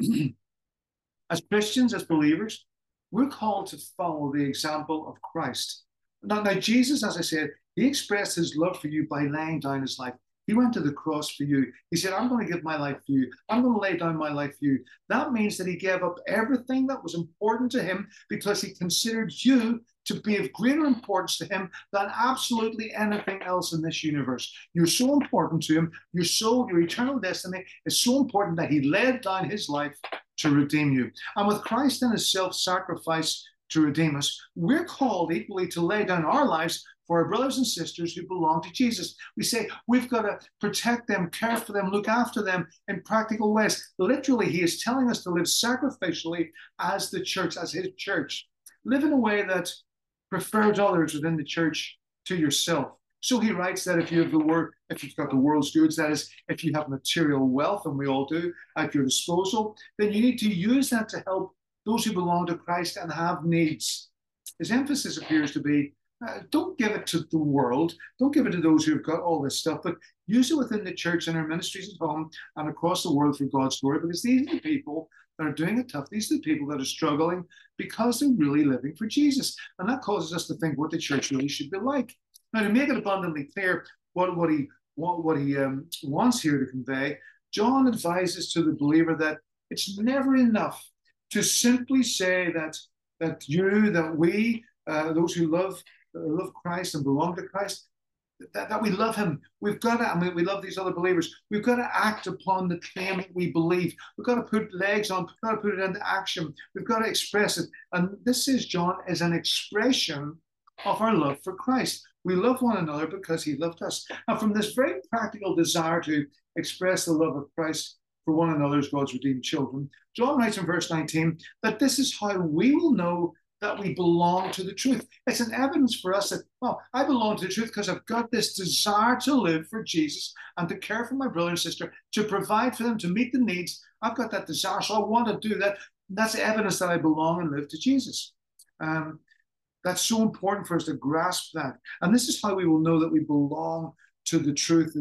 as 1.30 1.42
Christians, 1.50 1.94
as 1.94 2.04
believers, 2.04 2.66
we're 3.10 3.28
called 3.28 3.68
to 3.68 3.78
follow 3.96 4.32
the 4.32 4.42
example 4.42 5.08
of 5.08 5.20
Christ. 5.22 5.84
Now, 6.22 6.42
now, 6.42 6.54
Jesus, 6.54 7.04
as 7.04 7.16
I 7.16 7.20
said, 7.20 7.50
he 7.76 7.86
expressed 7.86 8.36
his 8.36 8.56
love 8.56 8.80
for 8.80 8.88
you 8.88 9.06
by 9.08 9.24
laying 9.26 9.60
down 9.60 9.82
his 9.82 9.98
life. 9.98 10.14
He 10.46 10.54
went 10.54 10.72
to 10.74 10.80
the 10.80 10.92
cross 10.92 11.30
for 11.30 11.44
you. 11.44 11.72
He 11.90 11.96
said, 11.96 12.12
I'm 12.12 12.28
going 12.28 12.46
to 12.46 12.52
give 12.52 12.62
my 12.62 12.76
life 12.76 12.98
for 13.06 13.12
you. 13.12 13.30
I'm 13.48 13.62
going 13.62 13.74
to 13.74 13.80
lay 13.80 13.96
down 13.96 14.16
my 14.16 14.30
life 14.30 14.58
for 14.58 14.66
you. 14.66 14.78
That 15.08 15.32
means 15.32 15.56
that 15.58 15.66
he 15.66 15.76
gave 15.76 16.02
up 16.02 16.18
everything 16.26 16.86
that 16.88 17.02
was 17.02 17.14
important 17.14 17.70
to 17.72 17.82
him 17.82 18.08
because 18.28 18.60
he 18.60 18.74
considered 18.74 19.32
you 19.44 19.80
to 20.06 20.20
be 20.20 20.36
of 20.36 20.52
greater 20.52 20.84
importance 20.84 21.38
to 21.38 21.46
him 21.46 21.70
than 21.92 22.10
absolutely 22.14 22.92
anything 22.94 23.42
else 23.42 23.72
in 23.72 23.80
this 23.80 24.04
universe. 24.04 24.52
You're 24.74 24.86
so 24.86 25.14
important 25.14 25.62
to 25.64 25.74
him. 25.74 25.92
Your 26.12 26.24
soul, 26.24 26.68
your 26.68 26.80
eternal 26.80 27.18
destiny 27.18 27.64
is 27.86 28.00
so 28.00 28.20
important 28.20 28.56
that 28.58 28.70
he 28.70 28.82
laid 28.82 29.22
down 29.22 29.48
his 29.48 29.68
life 29.68 29.96
to 30.38 30.50
redeem 30.50 30.92
you. 30.92 31.10
And 31.36 31.48
with 31.48 31.62
Christ 31.62 32.02
and 32.02 32.12
his 32.12 32.30
self 32.30 32.54
sacrifice 32.54 33.46
to 33.70 33.80
redeem 33.80 34.16
us, 34.16 34.38
we're 34.54 34.84
called 34.84 35.32
equally 35.32 35.68
to 35.68 35.80
lay 35.80 36.04
down 36.04 36.24
our 36.24 36.46
lives 36.46 36.84
for 37.06 37.22
our 37.22 37.28
brothers 37.28 37.58
and 37.58 37.66
sisters 37.66 38.14
who 38.14 38.26
belong 38.26 38.62
to 38.62 38.72
Jesus. 38.72 39.14
We 39.36 39.42
say 39.42 39.68
we've 39.86 40.08
got 40.08 40.22
to 40.22 40.38
protect 40.60 41.08
them, 41.08 41.30
care 41.30 41.56
for 41.56 41.72
them, 41.72 41.90
look 41.90 42.08
after 42.08 42.42
them 42.42 42.66
in 42.88 43.02
practical 43.02 43.52
ways. 43.52 43.92
Literally, 43.98 44.50
he 44.50 44.62
is 44.62 44.82
telling 44.82 45.10
us 45.10 45.22
to 45.24 45.30
live 45.30 45.44
sacrificially 45.44 46.50
as 46.80 47.10
the 47.10 47.20
church, 47.20 47.56
as 47.56 47.72
his 47.72 47.88
church. 47.96 48.46
Live 48.84 49.04
in 49.04 49.12
a 49.12 49.16
way 49.16 49.42
that 49.42 49.72
prefers 50.30 50.78
others 50.78 51.14
within 51.14 51.36
the 51.36 51.44
church 51.44 51.98
to 52.26 52.36
yourself. 52.36 52.92
So 53.20 53.40
he 53.40 53.52
writes 53.52 53.84
that 53.84 53.98
if 53.98 54.12
you 54.12 54.20
have 54.20 54.32
the 54.32 54.38
word, 54.38 54.74
if 54.90 55.02
you've 55.02 55.16
got 55.16 55.30
the 55.30 55.36
world's 55.36 55.70
goods, 55.70 55.96
that 55.96 56.10
is, 56.10 56.28
if 56.48 56.62
you 56.62 56.72
have 56.74 56.90
material 56.90 57.48
wealth, 57.48 57.86
and 57.86 57.96
we 57.96 58.06
all 58.06 58.26
do, 58.26 58.52
at 58.76 58.94
your 58.94 59.04
disposal, 59.04 59.76
then 59.98 60.12
you 60.12 60.20
need 60.20 60.38
to 60.40 60.48
use 60.48 60.90
that 60.90 61.08
to 61.08 61.22
help 61.26 61.54
those 61.86 62.04
who 62.04 62.12
belong 62.12 62.46
to 62.46 62.56
Christ 62.56 62.98
and 62.98 63.10
have 63.10 63.44
needs. 63.44 64.10
His 64.58 64.70
emphasis 64.70 65.16
appears 65.16 65.52
to 65.52 65.60
be 65.60 65.94
uh, 66.26 66.40
don't 66.50 66.78
give 66.78 66.92
it 66.92 67.06
to 67.08 67.20
the 67.30 67.38
world, 67.38 67.92
don't 68.18 68.34
give 68.34 68.46
it 68.46 68.50
to 68.50 68.60
those 68.60 68.84
who've 68.84 69.02
got 69.02 69.20
all 69.20 69.42
this 69.42 69.58
stuff, 69.58 69.80
but 69.82 69.96
use 70.26 70.50
it 70.50 70.58
within 70.58 70.84
the 70.84 70.92
church 70.92 71.28
and 71.28 71.36
our 71.36 71.46
ministries 71.46 71.90
at 71.92 72.06
home 72.06 72.30
and 72.56 72.68
across 72.68 73.02
the 73.02 73.12
world 73.12 73.36
for 73.36 73.44
God's 73.44 73.80
glory, 73.80 74.00
because 74.00 74.22
these 74.22 74.48
are 74.48 74.54
the 74.54 74.60
people 74.60 75.08
that 75.38 75.46
are 75.46 75.52
doing 75.52 75.78
it 75.78 75.90
tough. 75.90 76.08
These 76.10 76.30
are 76.30 76.36
the 76.36 76.40
people 76.42 76.68
that 76.68 76.80
are 76.80 76.84
struggling 76.84 77.44
because 77.76 78.20
they're 78.20 78.30
really 78.36 78.64
living 78.64 78.94
for 78.96 79.06
Jesus. 79.06 79.56
And 79.78 79.88
that 79.88 80.02
causes 80.02 80.32
us 80.32 80.46
to 80.46 80.54
think 80.54 80.78
what 80.78 80.90
the 80.90 80.98
church 80.98 81.30
really 81.30 81.48
should 81.48 81.70
be 81.70 81.78
like. 81.78 82.14
Now, 82.52 82.62
to 82.62 82.68
make 82.68 82.88
it 82.88 82.96
abundantly 82.96 83.48
clear 83.52 83.84
what, 84.12 84.36
what 84.36 84.50
he, 84.50 84.68
what, 84.94 85.24
what 85.24 85.38
he 85.38 85.58
um, 85.58 85.86
wants 86.04 86.40
here 86.40 86.60
to 86.60 86.70
convey, 86.70 87.18
John 87.52 87.88
advises 87.88 88.52
to 88.52 88.62
the 88.62 88.72
believer 88.72 89.16
that 89.16 89.38
it's 89.70 89.98
never 89.98 90.36
enough 90.36 90.84
to 91.30 91.42
simply 91.42 92.02
say 92.02 92.52
that 92.52 92.78
that 93.20 93.48
you, 93.48 93.90
that 93.90 94.16
we, 94.16 94.64
uh, 94.86 95.12
those 95.12 95.32
who 95.34 95.46
love 95.46 95.82
love 96.14 96.52
Christ 96.54 96.94
and 96.94 97.04
belong 97.04 97.36
to 97.36 97.42
Christ, 97.42 97.86
that, 98.52 98.68
that 98.68 98.82
we 98.82 98.90
love 98.90 99.16
him. 99.16 99.40
We've 99.60 99.80
got 99.80 99.98
to, 99.98 100.04
I 100.04 100.18
mean, 100.18 100.34
we 100.34 100.44
love 100.44 100.62
these 100.62 100.78
other 100.78 100.92
believers. 100.92 101.34
We've 101.50 101.62
got 101.62 101.76
to 101.76 101.90
act 101.92 102.26
upon 102.26 102.68
the 102.68 102.80
claim 102.92 103.18
that 103.18 103.34
we 103.34 103.52
believe. 103.52 103.94
We've 104.16 104.26
got 104.26 104.36
to 104.36 104.42
put 104.42 104.74
legs 104.74 105.10
on, 105.10 105.24
we've 105.26 105.40
got 105.42 105.52
to 105.52 105.60
put 105.60 105.78
it 105.78 105.80
into 105.80 106.06
action. 106.06 106.54
We've 106.74 106.86
got 106.86 107.00
to 107.00 107.08
express 107.08 107.58
it. 107.58 107.68
And 107.92 108.16
this 108.24 108.48
is, 108.48 108.66
John, 108.66 108.96
is 109.08 109.20
an 109.20 109.32
expression 109.32 110.36
of 110.84 111.00
our 111.00 111.14
love 111.14 111.38
for 111.42 111.54
Christ. 111.54 112.04
We 112.24 112.34
love 112.34 112.62
one 112.62 112.78
another 112.78 113.06
because 113.06 113.44
he 113.44 113.56
loved 113.56 113.82
us. 113.82 114.06
And 114.28 114.38
from 114.38 114.52
this 114.52 114.72
very 114.72 115.00
practical 115.10 115.54
desire 115.54 116.00
to 116.02 116.26
express 116.56 117.04
the 117.04 117.12
love 117.12 117.36
of 117.36 117.48
Christ 117.56 117.96
for 118.24 118.34
one 118.34 118.50
another 118.50 118.78
as 118.78 118.88
God's 118.88 119.12
redeemed 119.12 119.44
children, 119.44 119.90
John 120.16 120.38
writes 120.38 120.56
in 120.56 120.64
verse 120.66 120.90
19 120.90 121.38
that 121.62 121.78
this 121.78 121.98
is 121.98 122.16
how 122.18 122.38
we 122.38 122.74
will 122.74 122.92
know 122.92 123.34
that 123.64 123.78
we 123.78 123.94
belong 123.94 124.50
to 124.52 124.62
the 124.62 124.74
truth. 124.74 125.06
It's 125.26 125.40
an 125.40 125.54
evidence 125.54 125.98
for 125.98 126.14
us 126.14 126.28
that, 126.30 126.42
well, 126.60 126.82
I 126.92 127.04
belong 127.04 127.36
to 127.38 127.46
the 127.46 127.52
truth 127.52 127.68
because 127.68 127.88
I've 127.88 128.04
got 128.04 128.30
this 128.30 128.54
desire 128.54 129.16
to 129.20 129.34
live 129.34 129.66
for 129.68 129.82
Jesus 129.82 130.34
and 130.58 130.68
to 130.68 130.76
care 130.76 131.06
for 131.06 131.14
my 131.14 131.28
brother 131.28 131.50
and 131.50 131.58
sister, 131.58 131.92
to 132.12 132.24
provide 132.24 132.76
for 132.76 132.82
them, 132.82 132.98
to 132.98 133.08
meet 133.08 133.32
the 133.32 133.38
needs. 133.38 133.82
I've 134.02 134.16
got 134.16 134.30
that 134.32 134.46
desire, 134.46 134.82
so 134.82 134.94
I 134.94 134.98
want 134.98 135.28
to 135.28 135.48
do 135.48 135.56
that. 135.60 135.78
That's 136.10 136.34
evidence 136.34 136.78
that 136.78 136.90
I 136.90 136.98
belong 136.98 137.40
and 137.40 137.50
live 137.50 137.68
to 137.68 137.78
Jesus. 137.78 138.34
Um, 138.80 139.20
that's 139.82 140.02
so 140.02 140.20
important 140.20 140.66
for 140.66 140.76
us 140.76 140.84
to 140.84 140.94
grasp 140.94 141.52
that. 141.54 141.78
And 142.02 142.14
this 142.14 142.28
is 142.28 142.40
how 142.42 142.54
we 142.54 142.66
will 142.66 142.80
know 142.80 143.00
that 143.00 143.12
we 143.12 143.20
belong 143.20 143.92
to 144.26 144.38
the 144.38 144.52
truth. 144.52 144.96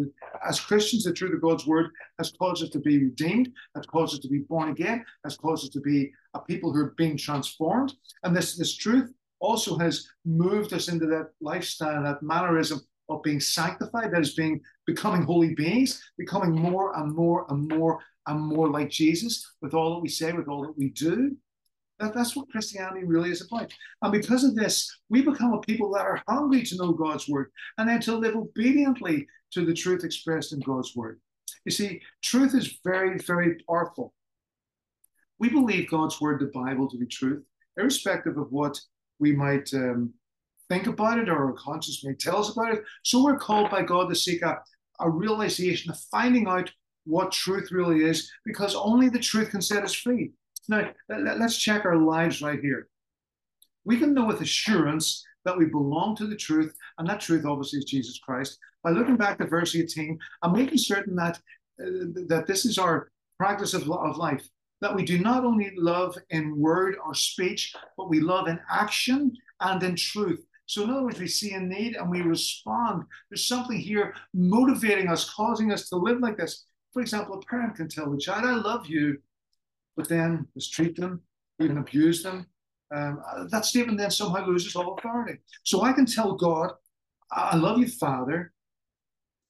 As 0.48 0.60
Christians, 0.60 1.04
the 1.04 1.14
truth 1.14 1.34
of 1.34 1.42
God's 1.42 1.66
word 1.66 1.92
has 2.18 2.32
caused 2.32 2.64
us 2.64 2.70
to 2.70 2.80
be 2.80 2.98
redeemed, 2.98 3.50
has 3.76 3.86
caused 3.86 4.14
us 4.14 4.20
to 4.20 4.30
be 4.30 4.40
born 4.40 4.70
again, 4.70 5.04
has 5.24 5.38
caused 5.38 5.66
us 5.66 5.70
to 5.72 5.82
be 5.82 6.12
a 6.34 6.40
people 6.40 6.74
who 6.74 6.80
are 6.82 6.96
being 6.98 7.18
transformed. 7.18 7.94
And 8.24 8.36
this, 8.36 8.58
this 8.58 8.76
truth 8.76 9.12
also 9.40 9.78
has 9.78 10.08
moved 10.26 10.74
us 10.74 10.88
into 10.88 11.06
that 11.08 11.30
lifestyle, 11.42 12.04
that 12.04 12.24
mannerism 12.24 12.82
of 13.10 13.22
being 13.24 13.40
sanctified, 13.40 14.12
that 14.12 14.22
is 14.22 14.36
being 14.36 14.62
becoming 14.86 15.24
holy 15.24 15.54
beings, 15.54 16.02
becoming 16.18 16.52
more 16.52 16.98
and 16.98 17.14
more 17.14 17.46
and 17.50 17.68
more 17.68 18.00
and 18.28 18.40
more 18.40 18.70
like 18.70 18.90
Jesus 18.90 19.46
with 19.62 19.74
all 19.74 19.96
that 19.96 20.02
we 20.02 20.10
say, 20.10 20.32
with 20.32 20.48
all 20.48 20.64
that 20.64 20.78
we 20.78 20.90
do. 20.90 21.36
That, 22.04 22.14
that's 22.14 22.36
what 22.36 22.50
Christianity 22.50 23.06
really 23.06 23.32
is 23.32 23.48
about. 23.48 23.72
And 24.02 24.12
because 24.12 24.44
of 24.44 24.56
this, 24.56 24.94
we 25.10 25.22
become 25.22 25.54
a 25.54 25.62
people 25.62 25.90
that 25.94 26.06
are 26.06 26.22
hungry 26.28 26.62
to 26.64 26.76
know 26.76 26.92
God's 26.92 27.30
word 27.30 27.50
and 27.78 27.88
then 27.88 28.02
to 28.02 28.18
live 28.18 28.36
obediently 28.36 29.26
to 29.54 29.66
the 29.66 29.74
truth 29.74 30.04
expressed 30.04 30.52
in 30.52 30.60
God's 30.60 30.94
word. 30.98 31.22
You 31.64 31.72
see, 31.72 32.02
truth 32.22 32.56
is 32.56 32.78
very, 32.84 33.18
very 33.20 33.56
powerful. 33.70 34.14
We 35.40 35.48
believe 35.48 35.90
God's 35.90 36.20
word, 36.20 36.42
the 36.42 36.52
Bible, 36.54 36.90
to 36.90 36.98
be 36.98 37.06
truth, 37.06 37.42
irrespective 37.78 38.38
of 38.38 38.52
what 38.52 38.78
we 39.20 39.32
might 39.32 39.74
um, 39.74 40.14
think 40.68 40.88
about 40.88 41.20
it 41.20 41.30
or 41.30 41.46
our 41.46 41.54
conscience 41.54 42.04
may 42.04 42.16
tell 42.16 42.38
us 42.38 42.50
about 42.52 42.74
it. 42.74 42.84
So 43.04 43.24
we're 43.24 43.38
called 43.38 43.72
by 43.72 43.84
God 43.84 44.10
to 44.10 44.16
seek 44.16 44.42
a, 44.42 44.60
a 45.00 45.10
realization 45.10 45.90
of 45.90 46.00
finding 46.12 46.48
out 46.48 46.70
what 47.06 47.32
truth 47.32 47.72
really 47.72 48.04
is, 48.04 48.30
because 48.44 48.76
only 48.76 49.08
the 49.08 49.20
truth 49.20 49.52
can 49.52 49.62
set 49.62 49.84
us 49.84 49.94
free. 49.94 50.32
Now, 50.70 50.92
let's 51.10 51.58
check 51.58 51.86
our 51.86 51.98
lives 51.98 52.42
right 52.42 52.60
here. 52.60 52.88
We 53.86 53.98
can 53.98 54.14
know 54.14 54.26
with 54.26 54.42
assurance 54.42 55.26
that 55.46 55.58
we 55.58 55.66
belong 55.66 56.16
to 56.18 56.28
the 56.28 56.36
truth, 56.36 56.76
and 56.98 57.08
that 57.10 57.20
truth 57.20 57.46
obviously 57.46 57.80
is 57.80 57.86
Jesus 57.86 58.20
Christ, 58.20 58.58
by 58.84 58.92
looking 58.92 59.18
back 59.18 59.38
to 59.38 59.46
verse 59.46 59.76
18 59.76 60.18
and 60.42 60.54
making 60.54 60.78
certain 60.78 61.16
that, 61.16 61.38
uh, 61.82 62.26
that 62.28 62.46
this 62.48 62.66
is 62.66 62.78
our 62.78 63.12
practice 63.38 63.74
of, 63.74 63.90
of 63.90 64.18
life, 64.18 64.48
that 64.82 64.96
we 64.96 65.04
do 65.04 65.18
not 65.20 65.44
only 65.44 65.72
love 65.76 66.18
in 66.30 66.58
word 66.58 66.96
or 67.06 67.14
speech, 67.14 67.74
but 67.98 68.10
we 68.10 68.20
love 68.20 68.48
in 68.48 68.60
action 68.70 69.34
and 69.60 69.84
in 69.84 69.96
truth. 69.96 70.46
So, 70.66 70.84
in 70.84 70.90
other 70.90 71.04
words, 71.04 71.20
we 71.20 71.28
see 71.28 71.54
a 71.54 71.60
need 71.60 71.96
and 71.96 72.10
we 72.10 72.22
respond. 72.22 73.04
There's 73.30 73.46
something 73.46 73.78
here 73.78 74.14
motivating 74.34 75.10
us, 75.10 75.30
causing 75.30 75.72
us 75.72 75.90
to 75.90 75.98
live 75.98 76.20
like 76.20 76.38
this. 76.38 76.66
For 76.94 77.02
example, 77.02 77.36
a 77.36 77.46
parent 77.46 77.76
can 77.76 77.90
tell 77.90 78.10
the 78.10 78.18
child, 78.18 78.46
I 78.46 78.56
love 78.56 78.88
you, 78.88 79.18
but 79.96 80.10
then 80.10 80.48
mistreat 80.56 80.96
them, 80.96 81.22
even 81.60 81.78
abuse 81.78 82.24
them, 82.24 82.48
um, 82.94 83.22
that 83.50 83.66
statement 83.66 83.98
then 83.98 84.12
somehow 84.12 84.46
loses 84.46 84.76
all 84.76 84.94
authority. 84.94 85.40
So 85.64 85.82
I 85.82 85.94
can 85.94 86.06
tell 86.06 86.36
God, 86.36 86.72
I 87.32 87.56
love 87.56 87.80
you, 87.80 87.88
Father, 87.88 88.52